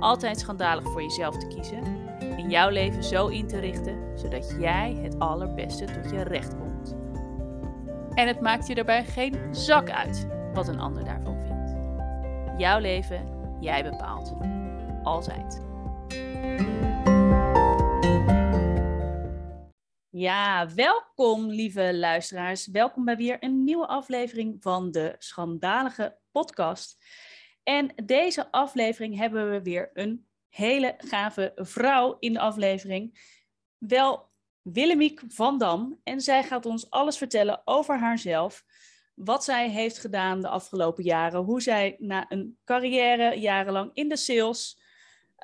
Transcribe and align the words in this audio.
altijd 0.00 0.40
schandalig 0.40 0.84
voor 0.84 1.02
jezelf 1.02 1.36
te 1.36 1.46
kiezen 1.46 2.08
en 2.20 2.50
jouw 2.50 2.68
leven 2.68 3.04
zo 3.04 3.26
in 3.26 3.46
te 3.46 3.58
richten 3.58 4.18
zodat 4.18 4.54
jij 4.58 4.98
het 5.02 5.18
allerbeste 5.18 5.84
tot 5.84 6.10
je 6.10 6.22
recht 6.22 6.56
komt. 6.58 6.96
En 8.14 8.26
het 8.26 8.40
maakt 8.40 8.66
je 8.66 8.74
daarbij 8.74 9.04
geen 9.04 9.54
zak 9.54 9.90
uit 9.90 10.26
wat 10.54 10.68
een 10.68 10.80
ander 10.80 11.04
daarvan 11.04 11.40
vindt. 11.40 11.76
Jouw 12.60 12.78
leven, 12.78 13.28
jij 13.60 13.82
bepaalt. 13.82 14.34
Altijd. 15.02 15.62
Ja, 20.10 20.74
welkom 20.74 21.46
lieve 21.46 21.96
luisteraars. 21.96 22.66
Welkom 22.66 23.04
bij 23.04 23.16
weer 23.16 23.36
een 23.40 23.64
nieuwe 23.64 23.86
aflevering 23.86 24.62
van 24.62 24.90
de 24.90 25.14
Schandalige 25.18 26.18
Podcast. 26.30 27.04
En 27.64 27.92
deze 28.04 28.50
aflevering 28.50 29.16
hebben 29.16 29.50
we 29.50 29.62
weer 29.62 29.90
een 29.94 30.26
hele 30.48 30.94
gave 30.98 31.52
vrouw 31.54 32.16
in 32.18 32.32
de 32.32 32.38
aflevering. 32.38 33.32
Wel 33.78 34.32
Willemiek 34.62 35.22
van 35.28 35.58
Dam. 35.58 36.00
En 36.02 36.20
zij 36.20 36.42
gaat 36.42 36.66
ons 36.66 36.90
alles 36.90 37.18
vertellen 37.18 37.62
over 37.64 37.98
haarzelf. 37.98 38.64
Wat 39.14 39.44
zij 39.44 39.70
heeft 39.70 39.98
gedaan 39.98 40.40
de 40.40 40.48
afgelopen 40.48 41.04
jaren. 41.04 41.40
Hoe 41.40 41.62
zij 41.62 41.96
na 41.98 42.24
een 42.28 42.58
carrière 42.64 43.38
jarenlang 43.38 43.90
in 43.94 44.08
de 44.08 44.16
sales 44.16 44.80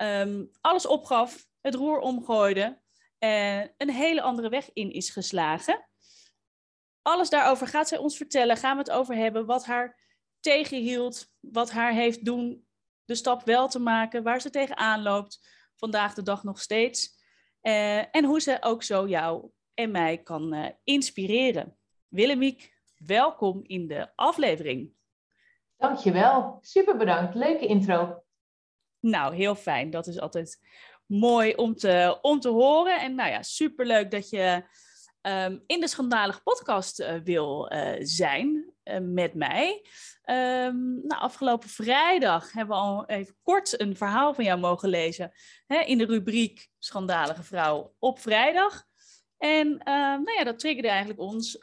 um, 0.03 0.51
alles 0.61 0.87
opgaf. 0.87 1.47
Het 1.61 1.75
roer 1.75 1.99
omgooide. 1.99 2.79
En 3.19 3.75
een 3.77 3.91
hele 3.91 4.23
andere 4.23 4.49
weg 4.49 4.71
in 4.73 4.93
is 4.93 5.11
geslagen. 5.11 5.89
Alles 7.03 7.31
daarover 7.31 7.67
gaat 7.67 7.89
zij 7.89 7.99
ons 7.99 8.17
vertellen. 8.17 8.57
Gaan 8.57 8.77
we 8.77 8.83
het 8.83 8.91
over 8.91 9.15
hebben 9.15 9.47
wat 9.47 9.65
haar 9.65 10.10
tegenhield, 10.41 11.27
wat 11.41 11.71
haar 11.71 11.93
heeft 11.93 12.25
doen 12.25 12.67
de 13.05 13.15
stap 13.15 13.45
wel 13.45 13.69
te 13.69 13.79
maken, 13.79 14.23
waar 14.23 14.41
ze 14.41 14.51
tegenaan 14.51 15.03
loopt, 15.03 15.49
vandaag 15.77 16.15
de 16.15 16.23
dag 16.23 16.45
nog 16.45 16.61
steeds. 16.61 17.19
Uh, 17.63 18.15
en 18.17 18.25
hoe 18.25 18.41
ze 18.41 18.57
ook 18.61 18.83
zo 18.83 19.09
jou 19.09 19.51
en 19.75 19.91
mij 19.91 20.19
kan 20.19 20.55
uh, 20.55 20.67
inspireren. 20.85 21.79
Willemiek, 22.09 22.75
welkom 22.97 23.61
in 23.63 23.87
de 23.87 24.17
aflevering. 24.17 24.93
Dankjewel, 25.77 26.59
super 26.61 26.97
bedankt. 26.97 27.35
Leuke 27.35 27.67
intro. 27.67 28.25
Nou, 29.01 29.35
heel 29.35 29.55
fijn. 29.55 29.91
Dat 29.91 30.07
is 30.07 30.21
altijd 30.21 30.59
mooi 31.07 31.55
om 31.55 31.75
te, 31.75 32.19
om 32.23 32.41
te 32.41 32.49
horen. 32.49 33.01
En 33.01 33.15
nou 33.15 33.31
ja, 33.31 33.43
superleuk 33.43 34.11
dat 34.11 34.31
je 34.31 34.65
um, 35.23 35.63
in 35.67 35.81
de 35.81 35.89
schandalige 35.89 36.43
podcast 36.43 37.01
uh, 37.01 37.15
wil 37.25 37.73
zijn 37.99 38.73
met 39.03 39.35
mij. 39.35 39.85
Um, 40.25 41.01
nou, 41.07 41.21
afgelopen 41.21 41.69
vrijdag 41.69 42.53
hebben 42.53 42.77
we 42.77 42.83
al 42.83 43.07
even 43.07 43.37
kort 43.43 43.81
een 43.81 43.97
verhaal 43.97 44.35
van 44.35 44.45
jou 44.45 44.61
mogen 44.61 44.89
lezen 44.89 45.33
hè, 45.67 45.81
in 45.81 45.99
de 45.99 46.05
rubriek 46.05 46.69
Schandalige 46.79 47.43
Vrouw 47.43 47.95
op 47.99 48.19
vrijdag. 48.19 48.85
En 49.39 49.67
uh, 49.67 49.95
nou 49.95 50.33
ja, 50.39 50.45
dat 50.45 50.59
triggerde 50.59 50.89
eigenlijk 50.89 51.21
ons 51.21 51.59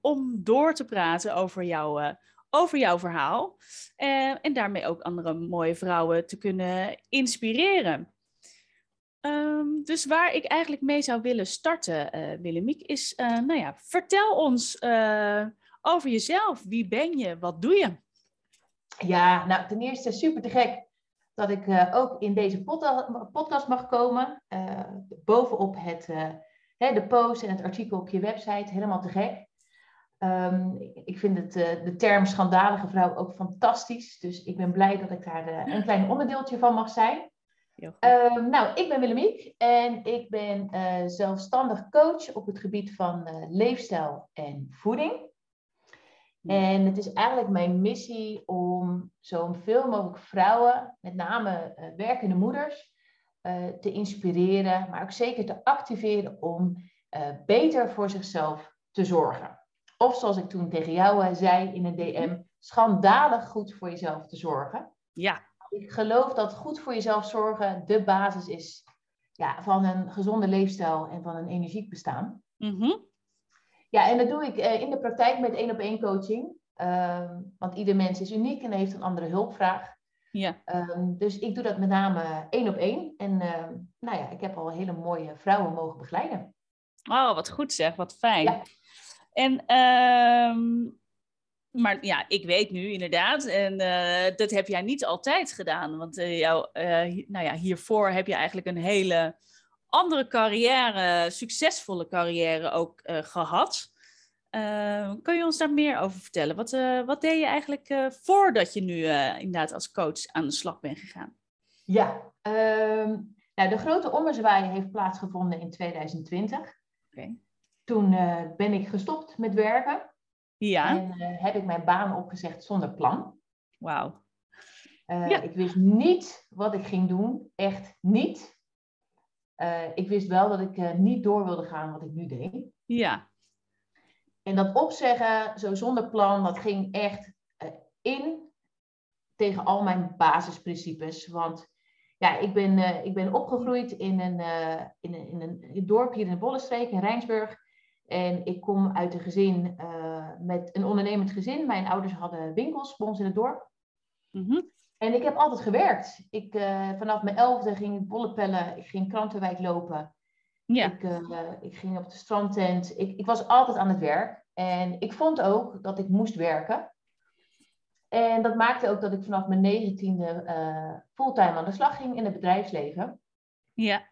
om 0.00 0.40
door 0.42 0.74
te 0.74 0.84
praten 0.84 1.34
over, 1.34 1.64
jou, 1.64 2.14
over 2.50 2.78
jouw 2.78 2.98
verhaal. 2.98 3.58
en 3.96 4.52
daarmee 4.52 4.86
ook 4.86 5.00
andere 5.00 5.34
mooie 5.34 5.74
vrouwen 5.74 6.26
te 6.26 6.38
kunnen 6.38 7.02
inspireren. 7.08 8.12
Um, 9.26 9.84
dus 9.84 10.06
waar 10.06 10.34
ik 10.34 10.44
eigenlijk 10.44 10.82
mee 10.82 11.02
zou 11.02 11.20
willen 11.20 11.46
starten, 11.46 12.10
Willemiek, 12.40 12.82
is, 12.82 13.14
nou 13.16 13.54
ja, 13.54 13.74
vertel 13.76 14.36
ons 14.36 14.82
over 15.80 16.10
jezelf. 16.10 16.62
Wie 16.64 16.88
ben 16.88 17.18
je? 17.18 17.38
Wat 17.38 17.62
doe 17.62 17.74
je? 17.74 17.96
Ja, 19.06 19.46
nou 19.46 19.68
ten 19.68 19.80
eerste 19.80 20.12
super 20.12 20.42
te 20.42 20.50
gek 20.50 20.84
dat 21.34 21.50
ik 21.50 21.66
uh, 21.66 21.90
ook 21.94 22.20
in 22.20 22.34
deze 22.34 22.62
podcast 23.32 23.68
mag 23.68 23.86
komen. 23.86 24.42
Uh, 24.48 24.80
bovenop 25.24 25.76
het, 25.78 26.08
uh, 26.08 26.30
hè, 26.76 26.92
de 26.92 27.06
post 27.06 27.42
en 27.42 27.50
het 27.50 27.62
artikel 27.62 27.98
op 27.98 28.08
je 28.08 28.20
website. 28.20 28.72
Helemaal 28.72 29.00
te 29.00 29.08
gek. 29.08 29.46
Um, 30.18 30.76
ik 31.04 31.18
vind 31.18 31.38
het, 31.38 31.52
de 31.84 31.94
term 31.96 32.26
schandalige 32.26 32.88
vrouw 32.88 33.16
ook 33.16 33.34
fantastisch. 33.34 34.18
Dus 34.18 34.42
ik 34.44 34.56
ben 34.56 34.72
blij 34.72 34.98
dat 34.98 35.10
ik 35.10 35.24
daar 35.24 35.68
een 35.68 35.82
klein 35.82 36.10
onderdeeltje 36.10 36.58
van 36.58 36.74
mag 36.74 36.90
zijn. 36.90 37.30
Um, 37.82 38.50
nou, 38.50 38.74
ik 38.74 38.88
ben 38.88 39.00
Willemiek 39.00 39.54
en 39.58 40.04
ik 40.04 40.30
ben 40.30 40.70
zelfstandig 41.10 41.88
coach 41.88 42.32
op 42.32 42.46
het 42.46 42.58
gebied 42.58 42.94
van 42.94 43.46
leefstijl 43.50 44.28
en 44.32 44.66
voeding. 44.70 45.30
En 46.46 46.86
het 46.86 46.98
is 46.98 47.12
eigenlijk 47.12 47.48
mijn 47.48 47.80
missie 47.80 48.42
om 48.46 49.12
zoveel 49.20 49.88
mogelijk 49.88 50.18
vrouwen, 50.18 50.96
met 51.00 51.14
name 51.14 51.74
uh, 51.76 51.86
werkende 51.96 52.34
moeders, 52.34 52.90
te 53.80 53.92
inspireren, 53.92 54.90
maar 54.90 55.02
ook 55.02 55.10
zeker 55.10 55.44
te 55.44 55.64
activeren 55.64 56.42
om 56.42 56.76
beter 57.46 57.90
voor 57.90 58.10
zichzelf 58.10 58.74
te 58.90 59.04
zorgen. 59.04 59.58
Of 59.98 60.16
zoals 60.16 60.36
ik 60.36 60.48
toen 60.48 60.68
tegen 60.68 60.92
jou 60.92 61.34
zei 61.34 61.74
in 61.74 61.84
een 61.84 61.96
DM, 61.96 62.38
schandalig 62.58 63.48
goed 63.48 63.74
voor 63.74 63.90
jezelf 63.90 64.26
te 64.26 64.36
zorgen. 64.36 64.92
Ja. 65.12 65.51
Ik 65.72 65.90
geloof 65.90 66.32
dat 66.32 66.54
goed 66.54 66.80
voor 66.80 66.94
jezelf 66.94 67.28
zorgen 67.28 67.82
de 67.86 68.04
basis 68.04 68.46
is 68.46 68.84
ja, 69.32 69.62
van 69.62 69.84
een 69.84 70.10
gezonde 70.10 70.48
leefstijl 70.48 71.08
en 71.08 71.22
van 71.22 71.36
een 71.36 71.48
energiek 71.48 71.88
bestaan. 71.88 72.42
-hmm. 72.56 73.04
Ja, 73.88 74.08
en 74.08 74.18
dat 74.18 74.28
doe 74.28 74.46
ik 74.46 74.56
uh, 74.56 74.80
in 74.80 74.90
de 74.90 74.98
praktijk 74.98 75.38
met 75.38 75.54
één 75.54 75.70
op 75.70 75.78
één 75.78 76.00
coaching. 76.00 76.60
Um, 76.76 77.54
want 77.58 77.74
ieder 77.74 77.96
mens 77.96 78.20
is 78.20 78.32
uniek 78.32 78.62
en 78.62 78.72
heeft 78.72 78.94
een 78.94 79.02
andere 79.02 79.26
hulpvraag. 79.26 79.94
Ja. 80.30 80.62
Um, 80.64 81.18
dus 81.18 81.38
ik 81.38 81.54
doe 81.54 81.64
dat 81.64 81.78
met 81.78 81.88
name 81.88 82.46
één 82.50 82.68
op 82.68 82.76
één. 82.76 83.14
En 83.16 83.30
uh, 83.30 83.68
nou 83.98 84.18
ja, 84.18 84.28
ik 84.28 84.40
heb 84.40 84.56
al 84.56 84.70
hele 84.70 84.92
mooie 84.92 85.36
vrouwen 85.36 85.72
mogen 85.72 85.98
begeleiden. 85.98 86.54
Oh, 87.10 87.34
wat 87.34 87.50
goed 87.50 87.72
zeg, 87.72 87.96
wat 87.96 88.16
fijn. 88.16 88.44
Ja. 88.44 88.62
En, 89.32 89.66
maar 91.72 92.04
ja, 92.04 92.24
ik 92.28 92.46
weet 92.46 92.70
nu 92.70 92.92
inderdaad, 92.92 93.44
en 93.44 93.80
uh, 93.80 94.36
dat 94.36 94.50
heb 94.50 94.68
jij 94.68 94.82
niet 94.82 95.04
altijd 95.04 95.52
gedaan. 95.52 95.96
Want 95.96 96.18
uh, 96.18 96.38
jou, 96.38 96.68
nou 97.26 97.44
ja, 97.44 97.54
hiervoor 97.54 98.10
heb 98.10 98.26
je 98.26 98.34
eigenlijk 98.34 98.66
een 98.66 98.76
hele 98.76 99.36
andere 99.86 100.26
carrière, 100.26 101.30
succesvolle 101.30 102.08
carrière 102.08 102.70
ook 102.70 103.00
gehad. 103.04 103.90
Kun 105.22 105.36
je 105.36 105.44
ons 105.44 105.58
daar 105.58 105.72
meer 105.72 105.98
over 105.98 106.20
vertellen? 106.20 106.56
Wat, 106.56 106.70
wat 107.06 107.20
deed 107.20 107.38
je 107.38 107.46
eigenlijk 107.46 108.10
voordat 108.22 108.74
je 108.74 108.82
nu 108.82 109.04
inderdaad 109.38 109.72
als 109.72 109.90
coach 109.90 110.26
aan 110.26 110.44
de 110.44 110.52
slag 110.52 110.80
bent 110.80 110.98
gegaan? 110.98 111.36
Ja, 111.84 112.32
um, 112.42 113.36
nou, 113.54 113.68
de 113.68 113.78
grote 113.78 114.10
ommezwaai 114.10 114.70
heeft 114.70 114.90
plaatsgevonden 114.90 115.60
in 115.60 115.70
2020. 115.70 116.58
Okay. 117.10 117.36
Toen 117.84 118.10
ben 118.56 118.72
ik 118.72 118.88
gestopt 118.88 119.38
met 119.38 119.54
werken. 119.54 120.11
Ja. 120.68 120.96
En 120.96 121.12
heb 121.18 121.54
ik 121.54 121.64
mijn 121.64 121.84
baan 121.84 122.16
opgezegd 122.16 122.64
zonder 122.64 122.94
plan. 122.94 123.38
Wauw. 123.78 124.20
Ja. 125.06 125.40
Ik 125.40 125.54
wist 125.54 125.76
niet 125.76 126.46
wat 126.48 126.74
ik 126.74 126.84
ging 126.84 127.08
doen. 127.08 127.52
Echt 127.54 127.96
niet. 128.00 128.60
Uh, 129.56 129.96
ik 129.96 130.08
wist 130.08 130.26
wel 130.26 130.48
dat 130.48 130.60
ik 130.60 130.98
niet 130.98 131.22
door 131.22 131.44
wilde 131.44 131.62
gaan 131.62 131.92
wat 131.92 132.02
ik 132.02 132.12
nu 132.12 132.26
deed. 132.26 132.64
Ja. 132.84 133.30
En 134.42 134.56
dat 134.56 134.74
opzeggen, 134.74 135.58
zo 135.58 135.74
zonder 135.74 136.08
plan, 136.08 136.44
dat 136.44 136.58
ging 136.58 136.94
echt 136.94 137.32
in 138.00 138.52
tegen 139.34 139.64
al 139.64 139.82
mijn 139.82 140.14
basisprincipes. 140.16 141.26
Want 141.26 141.68
ja, 142.18 142.38
ik 142.38 142.52
ben, 142.52 142.78
uh, 142.78 143.04
ik 143.04 143.14
ben 143.14 143.34
opgegroeid 143.34 143.92
in 143.92 144.20
een, 144.20 144.38
uh, 144.38 144.80
in 145.00 145.14
een, 145.14 145.28
in 145.28 145.40
een 145.40 145.86
dorp 145.86 146.14
hier 146.14 146.24
in 146.24 146.30
de 146.30 146.38
Bollenstreek, 146.38 146.90
in 146.90 147.00
Rijnsburg. 147.00 147.61
En 148.12 148.44
ik 148.44 148.60
kom 148.60 148.96
uit 148.96 149.14
een 149.14 149.20
gezin 149.20 149.74
uh, 149.78 150.28
met 150.38 150.76
een 150.76 150.84
ondernemend 150.84 151.30
gezin. 151.30 151.66
Mijn 151.66 151.86
ouders 151.86 152.12
hadden 152.12 152.54
winkels 152.54 152.96
bij 152.96 153.06
ons 153.06 153.18
in 153.18 153.24
het 153.24 153.34
dorp. 153.34 153.70
Mm 154.30 154.44
-hmm. 154.46 154.70
En 154.98 155.14
ik 155.14 155.22
heb 155.22 155.36
altijd 155.36 155.60
gewerkt. 155.60 156.26
Ik, 156.30 156.52
vanaf 156.98 157.22
mijn 157.22 157.36
elfde 157.36 157.76
ging 157.76 158.00
ik 158.00 158.08
bollen 158.08 158.34
pellen. 158.34 158.76
Ik 158.78 158.86
ging 158.86 159.08
krantenwijk 159.08 159.58
lopen. 159.58 160.14
Ja. 160.64 160.92
Ik, 160.92 161.02
ik 161.60 161.76
ging 161.76 161.98
op 161.98 162.10
de 162.10 162.16
strandtent. 162.16 162.98
Ik, 162.98 163.18
ik 163.18 163.26
was 163.26 163.48
altijd 163.48 163.76
aan 163.76 163.88
het 163.88 163.98
werk. 163.98 164.44
En 164.54 165.00
ik 165.00 165.12
vond 165.12 165.40
ook 165.40 165.82
dat 165.82 165.98
ik 165.98 166.08
moest 166.08 166.34
werken. 166.34 166.92
En 168.08 168.42
dat 168.42 168.54
maakte 168.54 168.88
ook 168.88 169.00
dat 169.00 169.12
ik 169.12 169.22
vanaf 169.22 169.46
mijn 169.46 169.60
negentiende 169.60 170.44
uh, 170.46 171.00
fulltime 171.14 171.56
aan 171.56 171.64
de 171.64 171.72
slag 171.72 171.96
ging 171.96 172.16
in 172.16 172.24
het 172.24 172.34
bedrijfsleven. 172.34 173.20
Ja. 173.72 174.08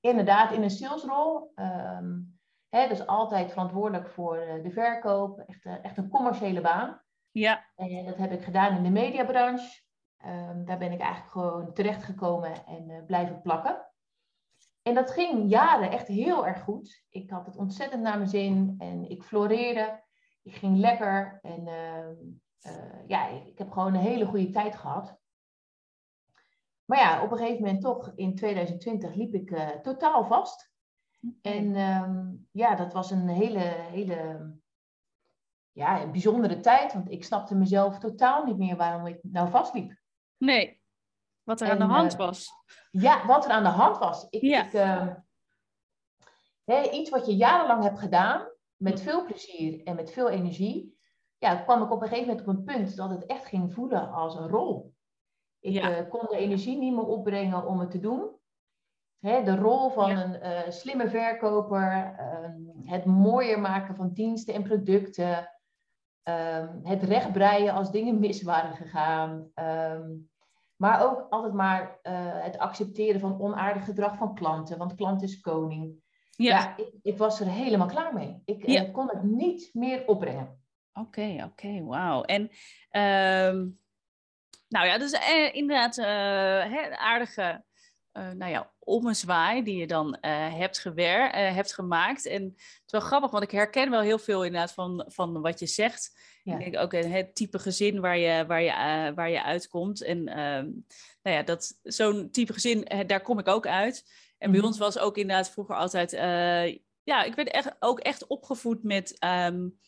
Inderdaad, 0.00 0.52
in 0.52 0.62
een 0.62 0.70
salesrol. 0.70 1.52
Um, 1.54 2.39
hè, 2.70 2.88
dus 2.88 3.06
altijd 3.06 3.50
verantwoordelijk 3.50 4.08
voor 4.08 4.36
eh, 4.36 4.62
de 4.62 4.70
verkoop. 4.70 5.38
Echt, 5.38 5.64
uh, 5.64 5.84
echt 5.84 5.96
een 5.96 6.08
commerciële 6.08 6.60
baan. 6.60 7.02
Ja. 7.30 7.64
En 7.76 8.04
dat 8.04 8.16
heb 8.16 8.32
ik 8.32 8.42
gedaan 8.42 8.76
in 8.76 8.82
de 8.82 8.90
mediabranche. 8.90 9.82
Um, 10.26 10.64
daar 10.64 10.78
ben 10.78 10.92
ik 10.92 11.00
eigenlijk 11.00 11.32
gewoon 11.32 11.72
terechtgekomen 11.72 12.66
en 12.66 12.90
uh, 12.90 13.04
blijven 13.06 13.40
plakken. 13.40 13.90
En 14.82 14.94
dat 14.94 15.10
ging 15.10 15.50
jaren 15.50 15.90
echt 15.90 16.06
heel 16.06 16.46
erg 16.46 16.62
goed. 16.62 17.04
Ik 17.08 17.30
had 17.30 17.46
het 17.46 17.56
ontzettend 17.56 18.02
naar 18.02 18.16
mijn 18.16 18.28
zin 18.28 18.74
en 18.78 19.10
ik 19.10 19.22
floreerde. 19.22 20.04
Ik 20.42 20.54
ging 20.54 20.76
lekker 20.76 21.38
en 21.42 21.66
uh, 21.66 22.08
uh, 22.72 23.06
ja, 23.06 23.28
ik 23.28 23.58
heb 23.58 23.70
gewoon 23.70 23.94
een 23.94 24.00
hele 24.00 24.26
goede 24.26 24.50
tijd 24.50 24.76
gehad. 24.76 25.18
Maar 26.84 26.98
ja, 26.98 27.22
op 27.22 27.30
een 27.30 27.38
gegeven 27.38 27.62
moment 27.62 27.82
toch 27.82 28.12
in 28.14 28.34
2020 28.34 29.14
liep 29.14 29.34
ik 29.34 29.80
totaal 29.82 30.26
vast. 30.26 30.69
En 31.42 31.76
um, 31.76 32.48
ja, 32.50 32.74
dat 32.74 32.92
was 32.92 33.10
een 33.10 33.28
hele, 33.28 33.58
hele 33.90 34.50
ja, 35.72 36.02
een 36.02 36.12
bijzondere 36.12 36.60
tijd, 36.60 36.92
want 36.92 37.10
ik 37.10 37.24
snapte 37.24 37.54
mezelf 37.54 37.98
totaal 37.98 38.44
niet 38.44 38.58
meer 38.58 38.76
waarom 38.76 39.06
ik 39.06 39.18
nou 39.22 39.50
vastliep. 39.50 39.98
Nee, 40.36 40.82
wat 41.42 41.60
er 41.60 41.66
en, 41.66 41.72
aan 41.72 41.88
de 41.88 41.94
hand 41.94 42.12
uh, 42.12 42.18
was. 42.18 42.48
Ja, 42.90 43.26
wat 43.26 43.44
er 43.44 43.50
aan 43.50 43.62
de 43.62 43.68
hand 43.68 43.98
was. 43.98 44.26
Ik, 44.30 44.42
ja. 44.42 44.64
ik, 44.64 44.72
uh, 44.72 45.14
hè, 46.64 46.90
iets 46.90 47.10
wat 47.10 47.26
je 47.26 47.36
jarenlang 47.36 47.82
hebt 47.82 47.98
gedaan, 47.98 48.48
met 48.76 49.00
veel 49.00 49.24
plezier 49.24 49.82
en 49.84 49.94
met 49.94 50.10
veel 50.10 50.28
energie, 50.28 50.98
ja, 51.38 51.56
kwam 51.56 51.82
ik 51.82 51.90
op 51.90 52.02
een 52.02 52.08
gegeven 52.08 52.28
moment 52.28 52.48
op 52.48 52.54
een 52.54 52.64
punt 52.64 52.96
dat 52.96 53.10
het 53.10 53.26
echt 53.26 53.46
ging 53.46 53.74
voelen 53.74 54.12
als 54.12 54.34
een 54.34 54.48
rol. 54.48 54.94
Ik 55.60 55.72
ja. 55.72 56.00
uh, 56.00 56.08
kon 56.08 56.26
de 56.28 56.36
energie 56.36 56.78
niet 56.78 56.94
meer 56.94 57.06
opbrengen 57.06 57.66
om 57.66 57.80
het 57.80 57.90
te 57.90 58.00
doen. 58.00 58.38
Hè, 59.20 59.42
de 59.42 59.56
rol 59.56 59.90
van 59.90 60.10
ja. 60.10 60.24
een 60.24 60.66
uh, 60.66 60.70
slimme 60.70 61.08
verkoper, 61.08 62.14
um, 62.44 62.72
het 62.84 63.04
mooier 63.04 63.60
maken 63.60 63.96
van 63.96 64.12
diensten 64.12 64.54
en 64.54 64.62
producten, 64.62 65.50
um, 66.24 66.80
het 66.82 67.02
rechtbreien 67.02 67.74
als 67.74 67.90
dingen 67.90 68.20
mis 68.20 68.42
waren 68.42 68.76
gegaan, 68.76 69.50
um, 69.54 70.30
maar 70.76 71.04
ook 71.04 71.26
altijd 71.30 71.52
maar 71.52 71.98
uh, 72.02 72.12
het 72.42 72.58
accepteren 72.58 73.20
van 73.20 73.40
onaardig 73.40 73.84
gedrag 73.84 74.16
van 74.16 74.34
klanten, 74.34 74.78
want 74.78 74.94
klant 74.94 75.22
is 75.22 75.40
koning. 75.40 75.94
Ja, 76.30 76.58
ja 76.58 76.76
ik, 76.76 76.94
ik, 77.02 77.18
was 77.18 77.40
er 77.40 77.46
helemaal 77.46 77.88
klaar 77.88 78.14
mee. 78.14 78.42
Ik 78.44 78.66
ja. 78.66 78.84
kon 78.84 79.08
het 79.08 79.22
niet 79.22 79.70
meer 79.72 80.06
opbrengen. 80.06 80.62
Oké, 80.92 81.06
okay, 81.06 81.34
oké, 81.34 81.44
okay, 81.44 81.82
wauw. 81.82 82.22
En 82.22 82.42
um, 83.52 83.78
nou 84.68 84.86
ja, 84.86 84.98
dus 84.98 85.12
inderdaad 85.52 85.96
hè, 85.96 86.96
aardige 86.96 87.64
nou 88.12 88.50
ja, 88.50 88.72
ommezwaai 88.90 89.62
die 89.62 89.76
je 89.76 89.86
dan 89.86 90.16
hebt, 90.20 90.78
gewer 90.78 91.30
hebt 91.30 91.74
gemaakt. 91.74 92.26
En 92.26 92.42
het 92.42 92.82
is 92.86 92.92
wel 92.92 93.00
grappig, 93.00 93.30
want 93.30 93.44
ik 93.44 93.50
herken 93.50 93.90
wel 93.90 94.00
heel 94.00 94.18
veel 94.18 94.44
inderdaad 94.44 94.72
van, 94.72 95.04
van 95.06 95.40
wat 95.40 95.58
je 95.58 95.66
zegt. 95.66 96.18
Ja. 96.42 96.58
Ik 96.58 96.60
denk 96.72 96.76
ook 96.76 96.92
het 96.92 97.34
type 97.34 97.58
gezin 97.58 98.00
waar 98.00 98.18
je, 98.18 98.46
waar 98.46 98.62
je, 98.62 99.12
waar 99.14 99.30
je 99.30 99.42
uitkomt. 99.42 100.02
En 100.02 100.24
nou 101.22 101.36
ja, 101.36 101.42
dat, 101.42 101.78
zo'n 101.82 102.30
type 102.30 102.52
gezin, 102.52 102.88
daar 103.06 103.22
kom 103.22 103.38
ik 103.38 103.48
ook 103.48 103.66
uit. 103.66 104.04
En 104.38 104.50
bij 104.50 104.60
ons 104.60 104.78
was 104.78 104.98
ook 104.98 105.16
inderdaad 105.16 105.50
vroeger 105.50 105.76
altijd... 105.76 106.10
ja, 107.02 107.22
ik 107.22 107.34
werd 107.34 107.48
echt, 107.50 107.76
ook 107.78 108.00
echt 108.00 108.26
opgevoed 108.26 108.82
met... 108.82 109.16
Um, 109.24 109.78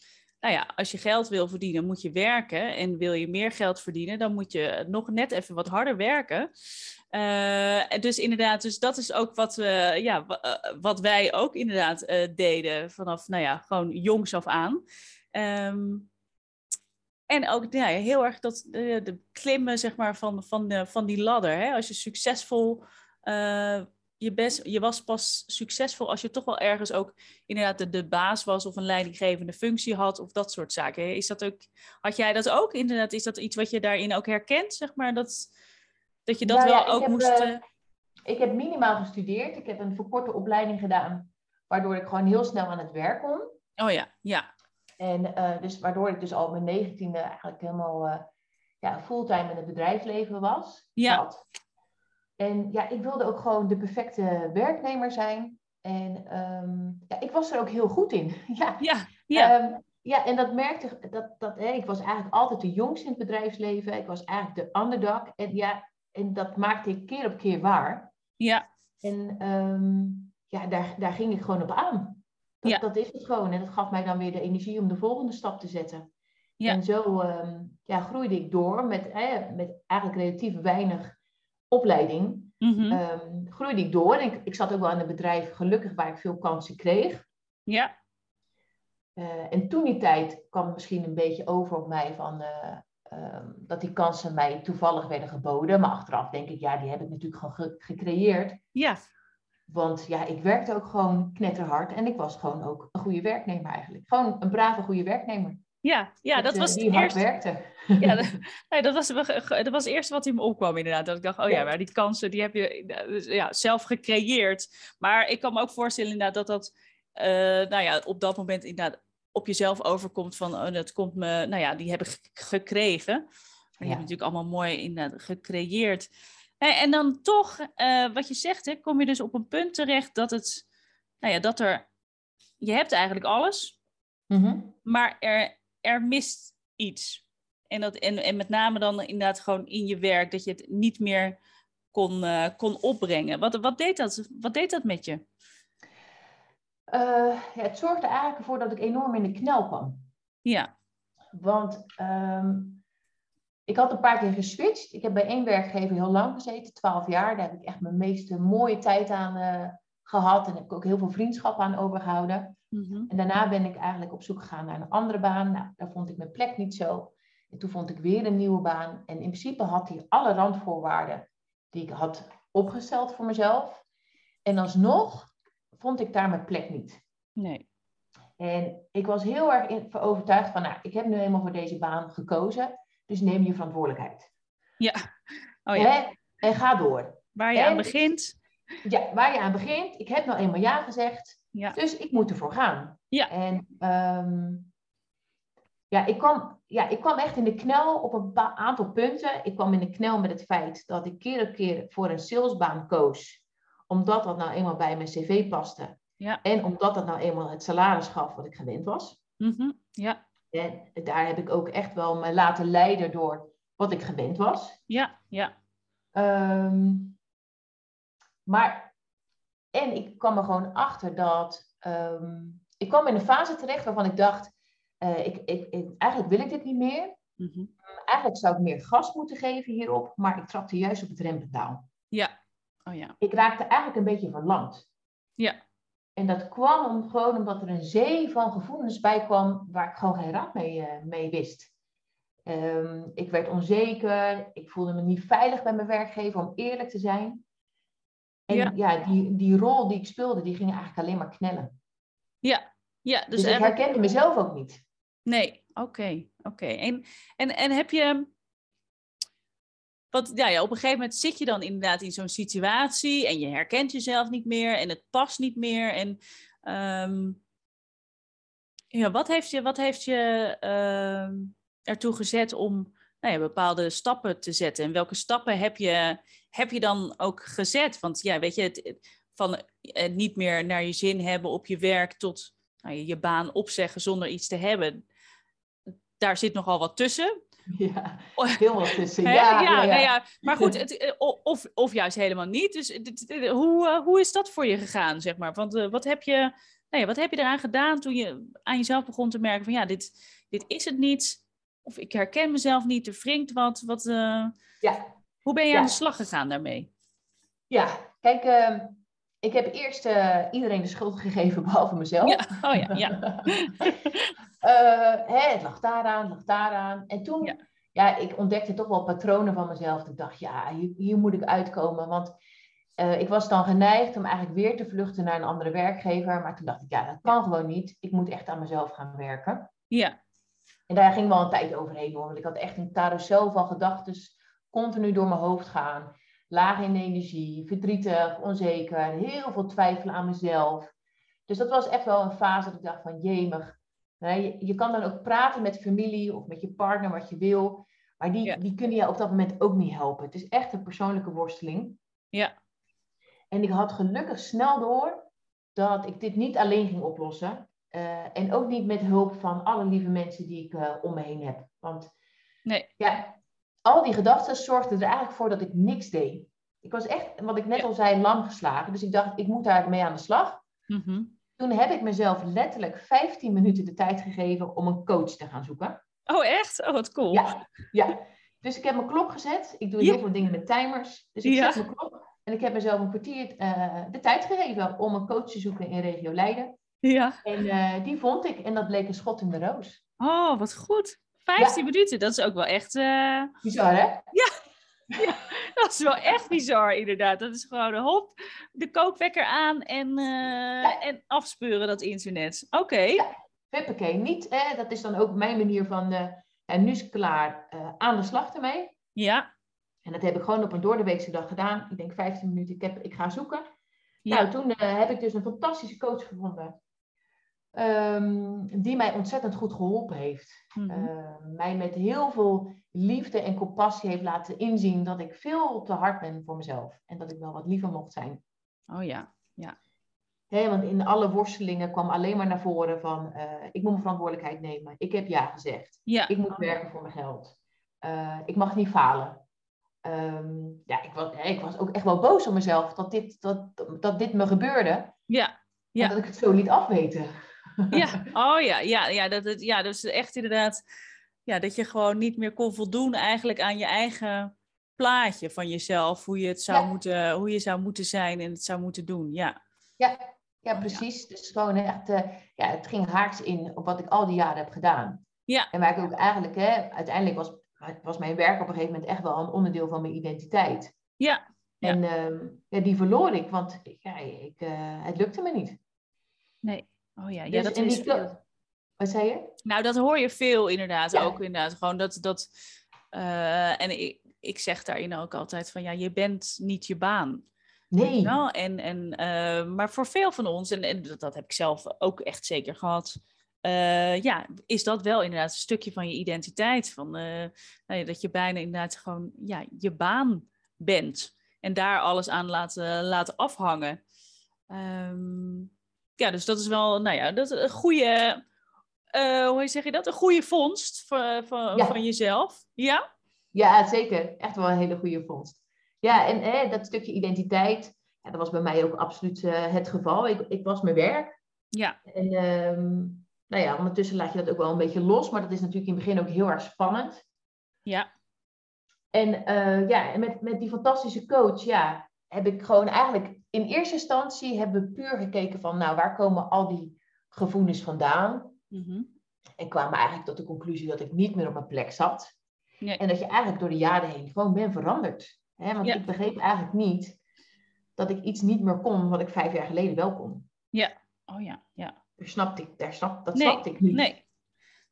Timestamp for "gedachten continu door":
333.67-335.29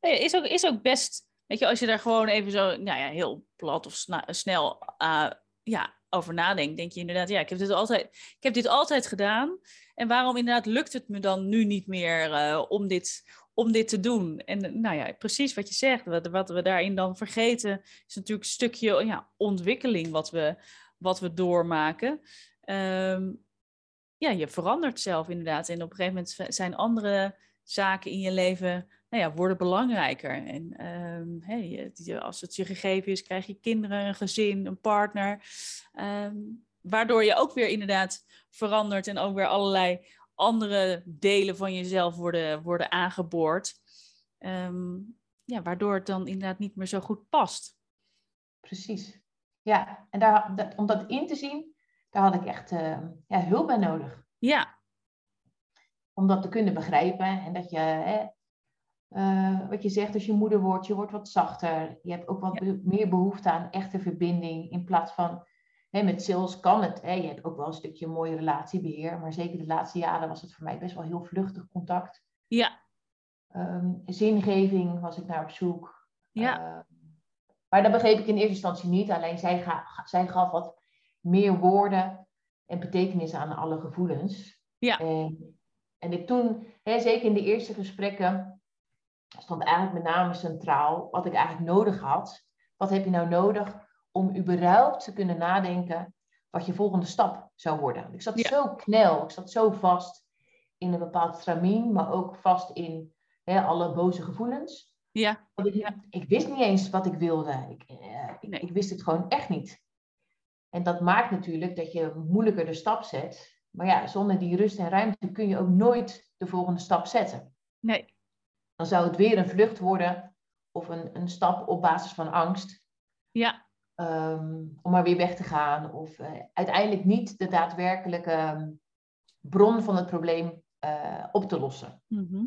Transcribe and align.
nee 0.01 0.19
is, 0.25 0.37
ook, 0.37 0.45
is 0.45 0.67
ook 0.67 0.83
best, 0.83 1.29
weet 1.47 1.59
je, 1.59 1.69
als 1.69 1.79
je 1.79 1.87
daar 1.87 1.99
gewoon 1.99 2.27
even 2.27 2.51
zo, 2.51 2.77
nou 2.77 2.99
ja, 2.99 3.09
heel 3.09 3.47
plat 3.57 3.87
of 3.87 4.07
snel 4.27 4.95
uh, 5.03 5.31
ja, 5.63 6.00
over 6.11 6.35
nadenkt, 6.35 6.77
denk 6.77 6.93
je 6.93 7.01
inderdaad, 7.01 7.29
ja, 7.29 7.41
ik 7.41 7.49
heb 7.49 7.59
dit 7.59 7.71
altijd, 7.71 8.03
ik 8.37 8.43
heb 8.43 8.55
dit 8.55 8.67
altijd 8.67 9.07
gedaan. 9.07 9.59
En 9.95 10.09
waarom 10.09 10.37
inderdaad 10.37 10.67
lukt 10.67 10.93
het 10.93 11.09
me 11.09 11.21
dan 11.21 11.49
nu 11.49 11.65
niet 11.65 11.87
meer 11.87 12.31
uh, 12.31 12.65
om, 12.69 12.89
dit, 12.89 13.25
om 13.55 13.73
dit 13.73 13.89
te 13.89 14.01
doen? 14.01 14.39
En 14.39 14.81
nou 14.81 14.97
ja, 14.97 15.13
precies 15.13 15.55
wat 15.55 15.69
je 15.69 15.75
zegt, 15.75 16.05
wat, 16.05 16.27
wat 16.27 16.49
we 16.49 16.63
daarin 16.63 16.95
dan 16.95 17.17
vergeten, 17.17 17.81
is 18.07 18.15
natuurlijk 18.15 18.45
een 18.45 18.53
stukje 18.53 19.05
ja, 19.05 19.31
ontwikkeling 19.37 20.11
wat 20.11 20.31
we, 20.31 20.57
wat 20.99 21.21
we 21.21 21.35
doormaken. 21.35 22.21
Um, 22.65 23.45
ja, 24.17 24.31
je 24.31 24.49
verandert 24.49 25.01
zelf 25.01 25.29
inderdaad. 25.29 25.69
En 25.69 25.83
op 25.83 25.91
een 25.91 25.97
gegeven 25.97 26.15
moment 26.15 26.55
zijn 26.55 26.77
andere 26.77 27.37
zaken 27.63 28.11
in 28.11 28.19
je 28.19 28.33
leven, 28.33 28.89
nou 29.11 29.23
ja, 29.23 29.33
worden 29.33 29.57
belangrijker. 29.57 30.47
En 30.47 30.87
um, 30.87 31.43
hey, 31.43 31.93
als 32.19 32.41
het 32.41 32.57
je 32.57 32.65
gegeven 32.65 33.13
is, 33.13 33.23
krijg 33.23 33.47
je 33.47 33.61
kinderen, 33.61 34.07
een 34.07 34.15
gezin, 34.15 34.67
een 34.67 34.81
partner. 34.81 35.45
Um, 36.01 36.67
waardoor 36.81 37.25
je 37.25 37.35
ook 37.35 37.53
weer 37.53 37.69
inderdaad 37.69 38.25
verandert 38.51 39.07
en 39.07 39.19
ook 39.19 39.35
weer 39.35 39.47
allerlei 39.47 40.07
andere 40.35 41.03
delen 41.05 41.57
van 41.57 41.75
jezelf 41.75 42.17
worden, 42.17 42.63
worden 42.63 42.93
aangeboord. 42.93 43.75
Um, 44.39 45.19
ja, 45.45 45.63
waardoor 45.63 45.95
het 45.95 46.07
dan 46.07 46.27
inderdaad 46.27 46.59
niet 46.59 46.77
meer 46.77 46.87
zo 46.87 47.01
goed 47.01 47.29
past. 47.29 47.79
Precies. 48.61 49.21
Ja, 49.63 50.07
en 50.11 50.21
daar, 50.21 50.53
dat, 50.57 50.75
om 50.77 50.87
dat 50.87 51.11
in 51.11 51.27
te 51.27 51.35
zien, 51.35 51.75
daar 52.11 52.23
had 52.23 52.35
ik 52.35 52.45
echt 52.45 52.73
uh, 52.73 52.99
ja, 53.27 53.45
hulp 53.45 53.67
bij 53.67 53.77
nodig. 53.77 54.25
Ja. 54.39 54.79
Om 56.13 56.27
dat 56.27 56.43
te 56.43 56.49
kunnen 56.49 56.75
begrijpen. 56.75 57.27
En 57.27 57.53
dat 57.53 57.71
je, 57.71 57.79
hè, 57.79 58.27
uh, 59.11 59.69
wat 59.69 59.83
je 59.83 59.89
zegt, 59.89 60.15
als 60.15 60.27
je 60.27 60.33
moeder 60.33 60.61
wordt, 60.61 60.87
je 60.87 60.95
wordt 60.95 61.13
wat 61.13 61.29
zachter. 61.29 61.99
Je 62.03 62.11
hebt 62.13 62.29
ook 62.29 62.41
wat 62.41 62.55
Ja. 62.55 62.61
be- 62.61 62.81
meer 62.85 63.09
behoefte 63.09 63.51
aan 63.51 63.71
echte 63.71 63.99
verbinding. 63.99 64.71
In 64.71 64.85
plaats 64.85 65.13
van, 65.13 65.47
hè, 65.91 66.03
met 66.03 66.23
sales 66.23 66.61
kan 66.61 66.83
het. 66.83 67.03
Hè, 67.03 67.13
je 67.13 67.27
hebt 67.27 67.45
ook 67.45 67.57
wel 67.57 67.67
een 67.67 67.73
stukje 67.73 68.07
mooie 68.07 68.37
relatiebeheer. 68.37 69.19
Maar 69.19 69.33
zeker 69.33 69.59
de 69.59 69.67
laatste 69.67 69.99
jaren 69.99 70.29
was 70.29 70.43
het 70.43 70.55
voor 70.55 70.65
mij 70.65 70.79
best 70.79 70.95
wel 70.95 71.05
heel 71.05 71.25
vluchtig 71.25 71.69
contact. 71.69 72.25
Ja. 72.47 72.79
Um, 73.57 74.03
zingeving 74.07 75.01
was 75.01 75.19
ik 75.19 75.27
naar 75.27 75.43
op 75.43 75.51
zoek. 75.51 76.09
Ja. 76.31 76.61
Uh, 76.61 76.79
maar 77.69 77.83
dat 77.83 77.93
begreep 77.93 78.19
ik 78.19 78.27
in 78.27 78.35
eerste 78.35 78.49
instantie 78.49 78.89
niet. 78.89 79.11
Alleen 79.11 79.39
zij, 79.39 79.63
ga, 79.63 79.85
zij 80.05 80.29
gaf 80.29 80.51
wat 80.51 80.83
meer 81.21 81.59
woorden 81.59 82.29
en 82.67 82.79
betekenis 82.79 83.35
aan 83.35 83.57
alle 83.57 83.81
gevoelens. 83.81 84.63
Ja. 84.79 84.99
En, 84.99 85.59
en 85.99 86.13
ik 86.13 86.27
toen, 86.27 86.67
hè, 86.83 87.01
zeker 87.01 87.27
in 87.27 87.35
de 87.35 87.45
eerste 87.45 87.75
gesprekken, 87.75 88.60
stond 89.39 89.63
eigenlijk 89.65 90.05
met 90.05 90.15
name 90.15 90.35
centraal 90.35 91.09
wat 91.11 91.27
ik 91.27 91.33
eigenlijk 91.35 91.67
nodig 91.67 92.01
had. 92.01 92.45
Wat 92.77 92.91
heb 92.91 93.05
je 93.05 93.11
nou 93.11 93.29
nodig 93.29 93.89
om 94.13 94.37
überhaupt 94.37 95.05
te 95.05 95.13
kunnen 95.13 95.39
nadenken 95.39 96.15
wat 96.51 96.67
je 96.67 96.75
volgende 96.75 97.07
stap 97.07 97.51
zou 97.55 97.81
worden? 97.81 98.13
Ik 98.13 98.23
zat 98.23 98.39
Ja. 98.39 98.49
zo 98.49 98.75
knel, 98.75 99.23
ik 99.23 99.31
zat 99.31 99.51
zo 99.51 99.71
vast 99.71 100.27
in 100.79 100.93
een 100.93 100.99
bepaald 100.99 101.43
tramien, 101.43 101.93
maar 101.93 102.13
ook 102.13 102.37
vast 102.37 102.71
in 102.71 103.15
hè, 103.45 103.63
alle 103.63 103.93
boze 103.95 104.23
gevoelens. 104.23 104.95
Ja. 105.11 105.49
Ik, 105.55 105.75
Ja. 105.75 105.95
ik 106.11 106.29
wist 106.29 106.49
niet 106.49 106.61
eens 106.61 106.91
wat 106.91 107.07
ik 107.07 107.15
wilde. 107.15 107.67
Ik, 107.69 107.83
eh, 107.83 108.31
ik, 108.41 108.49
Nee. 108.49 108.61
ik 108.61 108.71
wist 108.73 108.91
het 108.91 109.03
gewoon 109.03 109.29
echt 109.29 109.49
niet. 109.49 109.83
En 110.69 110.83
dat 110.83 111.01
maakt 111.01 111.31
natuurlijk 111.31 111.77
dat 111.77 111.93
je 111.93 112.13
moeilijker 112.29 112.65
de 112.67 112.75
stap 112.75 113.03
zet. 113.03 113.59
Maar 113.71 113.87
ja, 113.87 114.07
zonder 114.07 114.39
die 114.39 114.57
rust 114.57 114.79
en 114.79 114.89
ruimte 114.89 115.31
kun 115.31 115.49
je 115.49 115.59
ook 115.59 115.69
nooit 115.69 116.33
de 116.37 116.47
volgende 116.47 116.81
stap 116.81 117.07
zetten. 117.07 117.55
Nee. 117.81 118.15
Dan 118.81 118.89
zou 118.89 119.07
het 119.07 119.17
weer 119.17 119.39
een 119.39 119.49
vlucht 119.49 119.79
worden 119.79 120.37
of 120.71 120.89
een, 120.89 121.17
een 121.17 121.29
stap 121.29 121.69
op 121.69 121.83
basis 121.83 122.13
van 122.13 122.33
angst. 122.33 122.83
Ja. 123.31 123.69
ehm, 123.95 124.65
om 124.83 124.91
maar 124.91 125.03
weer 125.03 125.17
weg 125.17 125.37
te 125.37 125.43
gaan. 125.43 125.93
Of 125.93 126.19
eh, 126.19 126.41
uiteindelijk 126.53 127.05
niet 127.05 127.39
de 127.39 127.49
daadwerkelijke 127.49 128.31
ehm, 128.31 128.71
bron 129.41 129.83
van 129.83 129.97
het 129.97 130.07
probleem 130.07 130.63
eh, 130.79 131.25
op 131.33 131.49
te 131.49 131.61
lossen. 131.61 132.03
Mhm. 132.07 132.45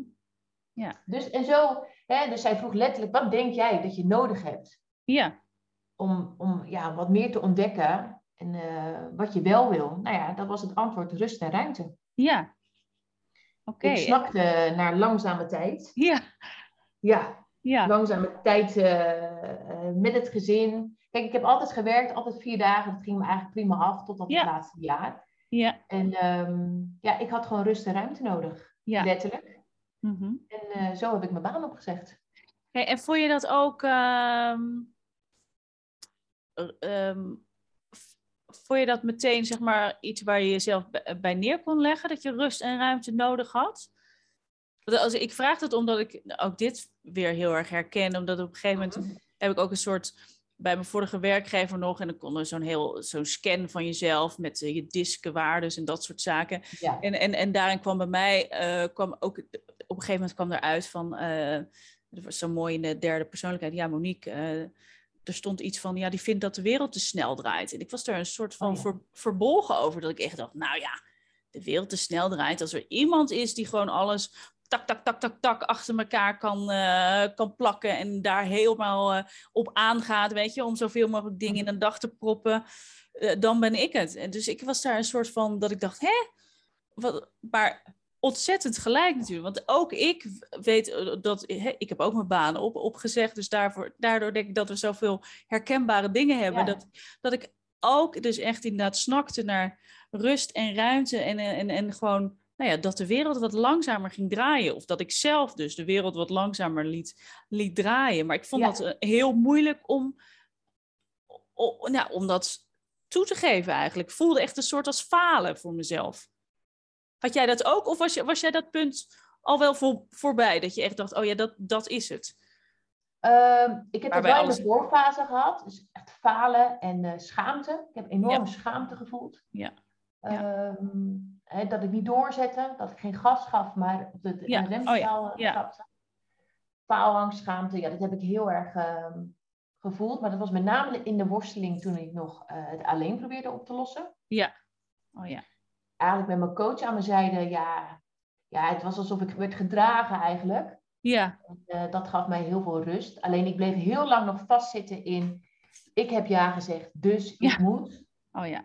Dus, 1.04 1.30
en 1.30 1.44
zo, 1.44 1.84
hè, 2.06 2.28
dus 2.28 2.40
zij 2.40 2.56
vroeg 2.56 2.72
letterlijk, 2.72 3.16
wat 3.16 3.30
denk 3.30 3.54
jij 3.54 3.82
dat 3.82 3.96
je 3.96 4.06
nodig 4.06 4.42
hebt? 4.42 4.80
Ja. 5.04 5.42
om, 5.96 6.34
om 6.38 6.66
ja, 6.66 6.94
wat 6.94 7.08
meer 7.08 7.30
te 7.30 7.40
ontdekken 7.40 8.22
en 8.34 8.54
uh, 8.54 9.06
wat 9.16 9.32
je 9.32 9.42
wel 9.42 9.70
wil. 9.70 9.98
Nou 10.02 10.16
ja, 10.16 10.32
dat 10.32 10.46
was 10.46 10.62
het 10.62 10.74
antwoord 10.74 11.12
rust 11.12 11.42
en 11.42 11.50
ruimte. 11.50 11.96
Ja. 12.14 12.53
Ik 13.78 13.96
snakte 13.96 14.72
naar 14.76 14.96
langzame 14.96 15.46
tijd. 15.46 15.90
Ja. 15.94 16.20
Ja, 16.98 17.46
Ja. 17.60 17.86
langzame 17.86 18.40
tijd 18.42 18.76
uh, 18.76 19.22
uh, 19.22 19.90
met 19.94 20.12
het 20.12 20.28
gezin. 20.28 20.98
Kijk, 21.10 21.24
ik 21.24 21.32
heb 21.32 21.44
altijd 21.44 21.72
gewerkt, 21.72 22.14
altijd 22.14 22.42
vier 22.42 22.58
dagen. 22.58 22.92
Dat 22.92 23.02
ging 23.02 23.18
me 23.18 23.24
eigenlijk 23.24 23.54
prima 23.54 23.76
af 23.76 24.04
tot 24.04 24.18
dat 24.18 24.30
Ja. 24.30 24.40
het 24.40 24.50
laatste 24.50 24.80
jaar. 24.80 25.28
Ja. 25.48 25.80
En 25.86 26.26
um, 26.26 26.98
ja, 27.00 27.18
ik 27.18 27.30
had 27.30 27.46
gewoon 27.46 27.62
rust 27.62 27.86
en 27.86 27.92
ruimte 27.94 28.22
nodig. 28.22 28.74
Ja. 28.82 29.04
Letterlijk. 29.04 29.60
Mhm. 29.98 30.32
En 30.48 30.82
uh, 30.82 30.94
zo 30.94 31.12
heb 31.12 31.22
ik 31.22 31.30
mijn 31.30 31.42
baan 31.42 31.64
opgezegd. 31.64 32.22
Hey, 32.70 32.86
en 32.86 32.98
vond 32.98 33.18
je 33.20 33.28
dat 33.28 33.46
ook... 33.46 33.82
Um, 33.82 34.94
um, 36.80 37.46
vond 38.64 38.80
je 38.80 38.86
dat 38.86 39.02
meteen 39.02 39.44
zeg 39.44 39.58
maar 39.58 39.96
iets 40.00 40.22
waar 40.22 40.40
je 40.40 40.50
jezelf 40.50 40.84
bij 41.20 41.34
neer 41.34 41.62
kon 41.62 41.80
leggen? 41.80 42.08
Dat 42.08 42.22
je 42.22 42.32
rust 42.32 42.60
en 42.60 42.78
ruimte 42.78 43.12
nodig 43.12 43.52
had? 43.52 43.90
Als, 44.84 45.14
ik 45.14 45.32
vraag 45.32 45.58
dat 45.58 45.72
omdat 45.72 45.98
ik 45.98 46.22
ook 46.36 46.58
dit 46.58 46.90
weer 47.00 47.32
heel 47.32 47.54
erg 47.54 47.68
herken. 47.68 48.16
Omdat 48.16 48.38
op 48.38 48.48
een 48.48 48.54
gegeven 48.54 48.78
moment 48.78 48.96
mm 48.96 49.02
-hmm. 49.02 49.18
heb 49.36 49.50
ik 49.50 49.58
ook 49.58 49.70
een 49.70 49.76
soort... 49.76 50.32
Bij 50.56 50.74
mijn 50.74 50.86
vorige 50.86 51.18
werkgever 51.18 51.78
nog. 51.78 52.00
En 52.00 52.06
dan 52.06 52.18
kon 52.18 52.38
er 52.38 52.46
zo'n 52.46 52.62
heel 52.62 53.02
zo'n 53.02 53.24
scan 53.24 53.68
van 53.68 53.84
jezelf. 53.84 54.38
Met 54.38 54.60
uh, 54.60 54.74
je 54.74 54.86
diskenwaardes 54.86 55.76
en 55.76 55.84
dat 55.84 56.04
soort 56.04 56.20
zaken. 56.20 56.62
Ja. 56.78 57.00
En, 57.00 57.20
en, 57.20 57.34
en 57.34 57.52
daarin 57.52 57.80
kwam 57.80 57.98
bij 57.98 58.06
mij... 58.06 58.50
Uh, 58.84 58.94
kwam 58.94 59.16
ook, 59.18 59.38
op 59.86 59.96
een 59.96 60.02
gegeven 60.02 60.12
moment 60.12 60.34
kwam 60.34 60.52
eruit 60.52 60.86
van... 60.88 61.22
Uh, 61.22 61.58
dat 62.08 62.24
was 62.24 62.38
zo 62.38 62.48
mooi 62.48 62.74
in 62.74 62.82
de 62.82 62.98
derde 62.98 63.24
persoonlijkheid. 63.24 63.74
Ja, 63.74 63.86
Monique, 63.86 64.70
er 65.24 65.34
stond 65.34 65.60
iets 65.60 65.78
van, 65.78 65.96
ja, 65.96 66.08
die 66.08 66.20
vindt 66.20 66.40
dat 66.40 66.54
de 66.54 66.62
wereld 66.62 66.92
te 66.92 67.00
snel 67.00 67.34
draait. 67.34 67.72
En 67.72 67.80
ik 67.80 67.90
was 67.90 68.04
daar 68.04 68.18
een 68.18 68.26
soort 68.26 68.54
van 68.54 68.78
oh, 68.78 68.94
verbolgen 69.12 69.78
over, 69.78 70.00
dat 70.00 70.10
ik 70.10 70.18
echt 70.18 70.36
dacht, 70.36 70.54
nou 70.54 70.80
ja, 70.80 71.02
de 71.50 71.62
wereld 71.62 71.88
te 71.88 71.96
snel 71.96 72.28
draait. 72.28 72.60
Als 72.60 72.72
er 72.72 72.84
iemand 72.88 73.30
is 73.30 73.54
die 73.54 73.66
gewoon 73.66 73.88
alles 73.88 74.52
tak, 74.68 74.86
tak, 74.86 75.04
tak, 75.04 75.20
tak, 75.20 75.40
tak 75.40 75.62
achter 75.62 75.98
elkaar 75.98 76.38
kan, 76.38 76.70
uh, 76.70 77.24
kan 77.34 77.56
plakken 77.56 77.98
en 77.98 78.22
daar 78.22 78.44
helemaal 78.44 79.16
uh, 79.16 79.22
op 79.52 79.70
aangaat, 79.72 80.32
weet 80.32 80.54
je, 80.54 80.64
om 80.64 80.76
zoveel 80.76 81.08
mogelijk 81.08 81.38
dingen 81.38 81.56
in 81.56 81.68
een 81.68 81.78
dag 81.78 81.98
te 81.98 82.08
proppen, 82.08 82.64
uh, 83.12 83.32
dan 83.38 83.60
ben 83.60 83.74
ik 83.74 83.92
het. 83.92 84.16
En 84.16 84.30
dus 84.30 84.48
ik 84.48 84.62
was 84.62 84.82
daar 84.82 84.96
een 84.96 85.04
soort 85.04 85.30
van, 85.30 85.58
dat 85.58 85.70
ik 85.70 85.80
dacht, 85.80 86.00
hè? 86.00 86.26
Wat, 86.94 87.30
maar 87.40 87.94
ontzettend 88.24 88.78
gelijk 88.78 89.16
natuurlijk. 89.16 89.54
Want 89.54 89.62
ook 89.68 89.92
ik 89.92 90.26
weet 90.50 91.16
dat, 91.20 91.44
hè, 91.46 91.74
ik 91.78 91.88
heb 91.88 92.00
ook 92.00 92.14
mijn 92.14 92.26
baan 92.26 92.56
op, 92.56 92.76
opgezegd, 92.76 93.34
dus 93.34 93.48
daarvoor, 93.48 93.94
daardoor 93.98 94.32
denk 94.32 94.48
ik 94.48 94.54
dat 94.54 94.68
we 94.68 94.76
zoveel 94.76 95.24
herkenbare 95.46 96.10
dingen 96.10 96.38
hebben, 96.38 96.66
dat, 96.66 96.86
dat 97.20 97.32
ik 97.32 97.52
ook 97.80 98.22
dus 98.22 98.38
echt 98.38 98.64
inderdaad 98.64 98.96
snakte 98.96 99.42
naar 99.42 99.80
rust 100.10 100.50
en 100.50 100.74
ruimte 100.74 101.18
en, 101.18 101.38
en, 101.38 101.70
en 101.70 101.92
gewoon 101.92 102.36
nou 102.56 102.70
ja, 102.70 102.76
dat 102.76 102.96
de 102.96 103.06
wereld 103.06 103.38
wat 103.38 103.52
langzamer 103.52 104.10
ging 104.10 104.30
draaien. 104.30 104.74
Of 104.74 104.84
dat 104.84 105.00
ik 105.00 105.10
zelf 105.10 105.54
dus 105.54 105.74
de 105.74 105.84
wereld 105.84 106.14
wat 106.14 106.30
langzamer 106.30 106.84
liet, 106.84 107.22
liet 107.48 107.76
draaien. 107.76 108.26
Maar 108.26 108.36
ik 108.36 108.44
vond 108.44 108.62
dat 108.62 108.80
eh, 108.80 108.92
heel 108.98 109.32
moeilijk 109.32 109.88
om, 109.88 110.16
om, 111.52 111.92
nou, 111.92 112.12
om 112.12 112.26
dat 112.26 112.66
toe 113.08 113.24
te 113.24 113.34
geven 113.34 113.72
eigenlijk. 113.72 114.08
Ik 114.08 114.16
voelde 114.16 114.40
echt 114.40 114.56
een 114.56 114.62
soort 114.62 114.86
als 114.86 115.02
falen 115.02 115.58
voor 115.58 115.72
mezelf. 115.72 116.32
Had 117.24 117.34
jij 117.34 117.46
dat 117.46 117.64
ook? 117.64 117.86
Of 117.86 117.98
was, 117.98 118.16
was 118.20 118.40
jij 118.40 118.50
dat 118.50 118.70
punt 118.70 119.06
al 119.40 119.58
wel 119.58 119.74
voor, 119.74 120.04
voorbij? 120.08 120.60
Dat 120.60 120.74
je 120.74 120.82
echt 120.82 120.96
dacht, 120.96 121.14
oh 121.14 121.24
ja, 121.24 121.34
dat, 121.34 121.54
dat 121.56 121.88
is 121.88 122.08
het. 122.08 122.36
Uh, 123.20 123.78
ik 123.90 124.02
heb 124.02 124.12
het 124.12 124.24
wel 124.24 124.34
alles... 124.34 124.58
in 124.58 124.64
de 124.64 124.68
voorfase 124.70 125.24
gehad. 125.24 125.62
Dus 125.64 125.88
echt 125.92 126.10
falen 126.10 126.80
en 126.80 127.04
uh, 127.04 127.12
schaamte. 127.16 127.86
Ik 127.88 127.94
heb 127.94 128.10
enorme 128.10 128.46
schaamte 128.46 128.96
gevoeld. 128.96 129.42
Ja. 129.50 129.72
Ehm, 130.20 131.68
dat 131.68 131.82
ik 131.82 131.90
niet 131.90 132.04
doorzette, 132.04 132.74
dat 132.76 132.90
ik 132.90 132.98
geen 132.98 133.14
gas 133.14 133.46
gaf, 133.46 133.74
maar 133.74 134.10
op 134.12 134.22
de 134.22 134.42
ja. 134.46 134.60
rempedaal 134.60 135.30
oh, 135.30 135.36
ja. 135.36 135.50
stapte. 135.50 135.86
Faalangst, 136.86 137.38
schaamte, 137.38 137.80
ja, 137.80 137.90
dat 137.90 138.00
heb 138.00 138.12
ik 138.12 138.20
heel 138.20 138.50
erg 138.50 138.74
uh, 138.74 139.16
gevoeld. 139.78 140.20
Maar 140.20 140.30
dat 140.30 140.38
was 140.38 140.50
met 140.50 140.64
name 140.64 141.02
in 141.02 141.16
de 141.16 141.26
worsteling 141.26 141.80
toen 141.80 141.96
ik 141.96 142.12
nog 142.12 142.50
uh, 142.50 142.70
het 142.70 142.82
alleen 142.82 143.18
probeerde 143.18 143.50
op 143.50 143.66
te 143.66 143.72
lossen. 143.72 144.14
Ja, 144.26 144.54
oh 145.12 145.26
ja. 145.26 145.42
Eigenlijk 146.04 146.28
met 146.28 146.38
mijn 146.38 146.54
coach 146.54 146.82
aan 146.82 146.92
mijn 146.92 147.04
zijde, 147.04 147.48
ja, 147.48 148.00
ja 148.48 148.68
het 148.68 148.82
was 148.82 148.98
alsof 148.98 149.20
ik 149.20 149.30
werd 149.30 149.54
gedragen 149.54 150.20
eigenlijk. 150.20 150.78
Ja. 151.00 151.38
En, 151.46 151.62
uh, 151.66 151.90
dat 151.90 152.08
gaf 152.08 152.26
mij 152.26 152.42
heel 152.42 152.62
veel 152.62 152.82
rust. 152.82 153.20
Alleen 153.20 153.46
ik 153.46 153.56
bleef 153.56 153.74
heel 153.74 154.08
lang 154.08 154.26
nog 154.26 154.44
vastzitten 154.46 155.04
in, 155.04 155.44
ik 155.94 156.10
heb 156.10 156.26
ja 156.26 156.50
gezegd, 156.50 156.90
dus 156.92 157.36
ik 157.36 157.58
moet. 157.58 158.04
Oh 158.32 158.46
ja. 158.46 158.64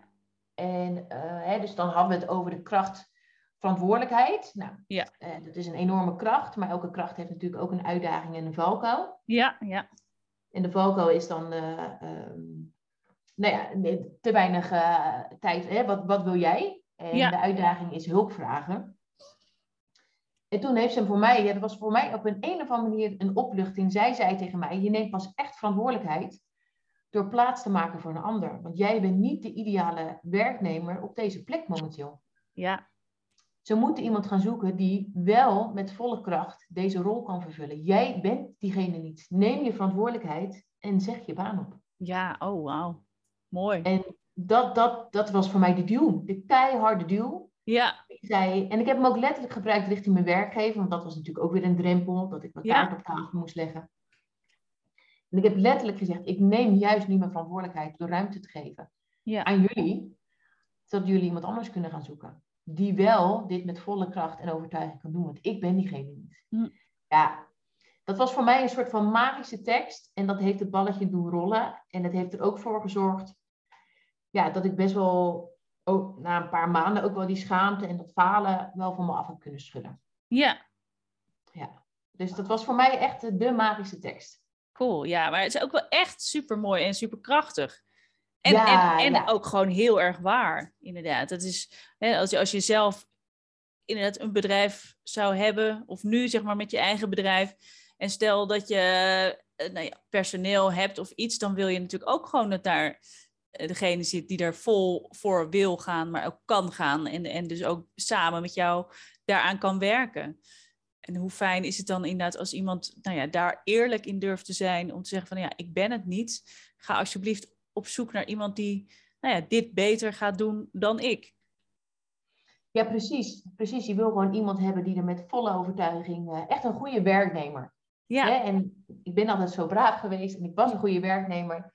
En 0.54 0.96
uh, 0.96 1.44
hè, 1.46 1.60
dus 1.60 1.74
dan 1.74 1.88
hadden 1.88 2.18
we 2.18 2.24
het 2.24 2.32
over 2.32 2.50
de 2.50 2.62
kracht 2.62 3.12
verantwoordelijkheid. 3.58 4.50
Nou, 4.54 4.72
ja. 4.86 5.06
Uh, 5.18 5.44
dat 5.44 5.56
is 5.56 5.66
een 5.66 5.74
enorme 5.74 6.16
kracht, 6.16 6.56
maar 6.56 6.70
elke 6.70 6.90
kracht 6.90 7.16
heeft 7.16 7.30
natuurlijk 7.30 7.62
ook 7.62 7.72
een 7.72 7.86
uitdaging 7.86 8.36
en 8.36 8.46
een 8.46 8.54
valkuil. 8.54 9.20
Ja, 9.24 9.56
ja. 9.60 9.88
En 10.50 10.62
de 10.62 10.70
valkuil 10.70 11.10
is 11.10 11.28
dan, 11.28 11.52
um, 11.52 12.74
nou 13.34 13.54
ja, 13.54 13.68
te 14.20 14.32
weinig 14.32 14.68
tijd. 15.38 15.68
Hè? 15.68 15.84
Wat, 15.84 16.04
wat 16.04 16.22
wil 16.22 16.36
jij? 16.36 16.79
En 17.00 17.16
ja. 17.16 17.30
de 17.30 17.40
uitdaging 17.40 17.92
is 17.92 18.06
hulp 18.06 18.32
vragen. 18.32 18.98
En 20.48 20.60
toen 20.60 20.76
heeft 20.76 20.94
ze 20.94 21.06
voor 21.06 21.18
mij, 21.18 21.44
ja, 21.44 21.52
dat 21.52 21.62
was 21.62 21.76
voor 21.76 21.92
mij 21.92 22.14
op 22.14 22.26
een, 22.26 22.36
een 22.40 22.60
of 22.60 22.70
andere 22.70 22.88
manier 22.88 23.14
een 23.18 23.36
opluchting. 23.36 23.92
Zij 23.92 24.14
zei 24.14 24.36
tegen 24.36 24.58
mij, 24.58 24.80
je 24.80 24.90
neemt 24.90 25.10
pas 25.10 25.32
echt 25.34 25.56
verantwoordelijkheid 25.56 26.42
door 27.10 27.28
plaats 27.28 27.62
te 27.62 27.70
maken 27.70 28.00
voor 28.00 28.10
een 28.10 28.22
ander. 28.22 28.62
Want 28.62 28.78
jij 28.78 29.00
bent 29.00 29.16
niet 29.16 29.42
de 29.42 29.52
ideale 29.52 30.18
werknemer 30.22 31.02
op 31.02 31.16
deze 31.16 31.44
plek 31.44 31.68
momenteel. 31.68 32.22
Ja. 32.52 32.88
Ze 33.62 33.74
moeten 33.74 34.04
iemand 34.04 34.26
gaan 34.26 34.40
zoeken 34.40 34.76
die 34.76 35.10
wel 35.14 35.72
met 35.72 35.92
volle 35.92 36.20
kracht 36.20 36.66
deze 36.68 36.98
rol 36.98 37.22
kan 37.22 37.42
vervullen. 37.42 37.80
Jij 37.80 38.20
bent 38.20 38.54
diegene 38.58 38.98
niet. 38.98 39.26
Neem 39.28 39.64
je 39.64 39.72
verantwoordelijkheid 39.72 40.66
en 40.78 41.00
zeg 41.00 41.26
je 41.26 41.32
baan 41.32 41.58
op. 41.58 41.78
Ja, 41.96 42.36
oh 42.38 42.64
wauw. 42.64 43.04
Mooi. 43.48 43.82
En 43.82 44.04
dat, 44.32 44.74
dat, 44.74 45.12
dat 45.12 45.30
was 45.30 45.50
voor 45.50 45.60
mij 45.60 45.74
de 45.74 45.84
duw. 45.84 46.22
De 46.24 46.44
keiharde 46.44 47.04
duw. 47.04 47.50
Ja. 47.62 48.04
Ik 48.06 48.18
zei, 48.20 48.68
en 48.68 48.80
ik 48.80 48.86
heb 48.86 48.96
hem 48.96 49.06
ook 49.06 49.16
letterlijk 49.16 49.52
gebruikt 49.52 49.88
richting 49.88 50.14
mijn 50.14 50.26
werkgever. 50.26 50.78
Want 50.78 50.90
dat 50.90 51.04
was 51.04 51.16
natuurlijk 51.16 51.44
ook 51.44 51.52
weer 51.52 51.64
een 51.64 51.76
drempel. 51.76 52.28
Dat 52.28 52.44
ik 52.44 52.54
mijn 52.54 52.66
kaart 52.66 52.92
op 52.92 53.04
tafel 53.04 53.38
moest 53.38 53.54
leggen. 53.54 53.90
En 55.30 55.38
ik 55.38 55.44
heb 55.44 55.56
letterlijk 55.56 55.98
gezegd, 55.98 56.26
ik 56.26 56.38
neem 56.38 56.74
juist 56.74 57.08
nu 57.08 57.16
mijn 57.16 57.30
verantwoordelijkheid 57.30 57.98
door 57.98 58.08
ruimte 58.08 58.40
te 58.40 58.48
geven 58.48 58.90
ja. 59.22 59.44
aan 59.44 59.60
jullie, 59.60 60.18
zodat 60.84 61.06
jullie 61.06 61.22
iemand 61.22 61.44
anders 61.44 61.70
kunnen 61.70 61.90
gaan 61.90 62.02
zoeken. 62.02 62.42
Die 62.62 62.94
wel 62.94 63.46
dit 63.46 63.64
met 63.64 63.78
volle 63.78 64.08
kracht 64.08 64.40
en 64.40 64.52
overtuiging 64.52 65.00
kan 65.00 65.12
doen, 65.12 65.24
want 65.24 65.38
ik 65.40 65.60
ben 65.60 65.76
diegene 65.76 66.12
niet. 66.12 66.44
Hm. 66.48 66.68
Ja, 67.08 67.46
dat 68.04 68.16
was 68.16 68.32
voor 68.32 68.44
mij 68.44 68.62
een 68.62 68.68
soort 68.68 68.88
van 68.88 69.10
magische 69.10 69.62
tekst 69.62 70.10
en 70.14 70.26
dat 70.26 70.38
heeft 70.38 70.60
het 70.60 70.70
balletje 70.70 71.08
doen 71.08 71.30
rollen. 71.30 71.84
En 71.88 72.02
dat 72.02 72.12
heeft 72.12 72.32
er 72.32 72.40
ook 72.40 72.58
voor 72.58 72.80
gezorgd 72.80 73.34
ja, 74.30 74.50
dat 74.50 74.64
ik 74.64 74.76
best 74.76 74.94
wel 74.94 75.48
ook 75.84 76.18
na 76.18 76.42
een 76.42 76.48
paar 76.48 76.70
maanden 76.70 77.02
ook 77.02 77.14
wel 77.14 77.26
die 77.26 77.36
schaamte 77.36 77.86
en 77.86 77.96
dat 77.96 78.12
falen 78.12 78.70
wel 78.74 78.94
van 78.94 79.06
me 79.06 79.12
af 79.12 79.26
heb 79.26 79.40
kunnen 79.40 79.60
schudden. 79.60 80.00
Ja. 80.26 80.68
Ja, 81.52 81.84
dus 82.10 82.32
dat 82.32 82.46
was 82.46 82.64
voor 82.64 82.74
mij 82.74 82.98
echt 82.98 83.38
de 83.38 83.52
magische 83.52 83.98
tekst. 83.98 84.42
Cool, 84.72 85.04
ja, 85.04 85.30
maar 85.30 85.42
het 85.42 85.54
is 85.54 85.62
ook 85.62 85.72
wel 85.72 85.88
echt 85.88 86.22
super 86.22 86.58
mooi 86.58 86.84
en 86.84 86.94
super 86.94 87.20
krachtig. 87.20 87.82
En, 88.40 88.54
en, 88.54 89.14
en 89.14 89.28
ook 89.28 89.46
gewoon 89.46 89.68
heel 89.68 90.00
erg 90.00 90.18
waar, 90.18 90.74
inderdaad. 90.78 91.28
Dat 91.28 91.42
is, 91.42 91.72
hè, 91.98 92.18
als, 92.18 92.30
je, 92.30 92.38
als 92.38 92.50
je 92.50 92.60
zelf 92.60 93.06
inderdaad 93.84 94.20
een 94.20 94.32
bedrijf 94.32 94.96
zou 95.02 95.36
hebben, 95.36 95.82
of 95.86 96.02
nu 96.02 96.28
zeg 96.28 96.42
maar 96.42 96.56
met 96.56 96.70
je 96.70 96.78
eigen 96.78 97.10
bedrijf, 97.10 97.54
en 97.96 98.10
stel 98.10 98.46
dat 98.46 98.68
je 98.68 98.76
eh, 99.56 99.72
nou 99.72 99.86
ja, 99.86 100.02
personeel 100.08 100.72
hebt 100.72 100.98
of 100.98 101.10
iets, 101.10 101.38
dan 101.38 101.54
wil 101.54 101.68
je 101.68 101.78
natuurlijk 101.78 102.10
ook 102.10 102.26
gewoon 102.26 102.50
dat 102.50 102.64
daar 102.64 102.86
eh, 102.86 102.98
degene 103.50 104.02
zit 104.02 104.28
die 104.28 104.38
er 104.38 104.54
vol 104.54 105.06
voor 105.10 105.50
wil 105.50 105.76
gaan, 105.76 106.10
maar 106.10 106.26
ook 106.26 106.40
kan 106.44 106.72
gaan. 106.72 107.06
En, 107.06 107.24
en 107.24 107.46
dus 107.46 107.64
ook 107.64 107.86
samen 107.94 108.40
met 108.40 108.54
jou 108.54 108.92
daaraan 109.24 109.58
kan 109.58 109.78
werken. 109.78 110.40
En 111.00 111.16
hoe 111.16 111.30
fijn 111.30 111.64
is 111.64 111.76
het 111.76 111.86
dan 111.86 112.04
inderdaad 112.04 112.38
als 112.38 112.52
iemand 112.52 112.96
nou 113.02 113.16
ja, 113.16 113.26
daar 113.26 113.60
eerlijk 113.64 114.06
in 114.06 114.18
durft 114.18 114.44
te 114.44 114.52
zijn 114.52 114.92
om 114.94 115.02
te 115.02 115.08
zeggen 115.08 115.28
van 115.28 115.40
ja, 115.40 115.52
ik 115.56 115.72
ben 115.72 115.90
het 115.90 116.06
niet. 116.06 116.42
Ga 116.76 116.98
alsjeblieft 116.98 117.54
op 117.72 117.86
zoek 117.86 118.12
naar 118.12 118.26
iemand 118.26 118.56
die 118.56 118.92
nou 119.20 119.34
ja, 119.34 119.44
dit 119.48 119.74
beter 119.74 120.12
gaat 120.12 120.38
doen 120.38 120.68
dan 120.72 121.00
ik. 121.00 121.34
Ja, 122.70 122.84
precies. 122.84 123.46
Precies. 123.56 123.86
Je 123.86 123.94
wil 123.94 124.08
gewoon 124.08 124.34
iemand 124.34 124.58
hebben 124.58 124.84
die 124.84 124.96
er 124.96 125.04
met 125.04 125.24
volle 125.26 125.54
overtuiging, 125.54 126.32
uh, 126.32 126.44
echt 126.48 126.64
een 126.64 126.72
goede 126.72 127.02
werknemer. 127.02 127.74
Ja. 128.06 128.26
Hè? 128.26 128.32
En 128.32 128.84
ik 129.02 129.14
ben 129.14 129.28
altijd 129.28 129.50
zo 129.50 129.66
braaf 129.66 130.00
geweest 130.00 130.36
en 130.36 130.44
ik 130.44 130.54
was 130.54 130.72
een 130.72 130.78
goede 130.78 131.00
werknemer. 131.00 131.72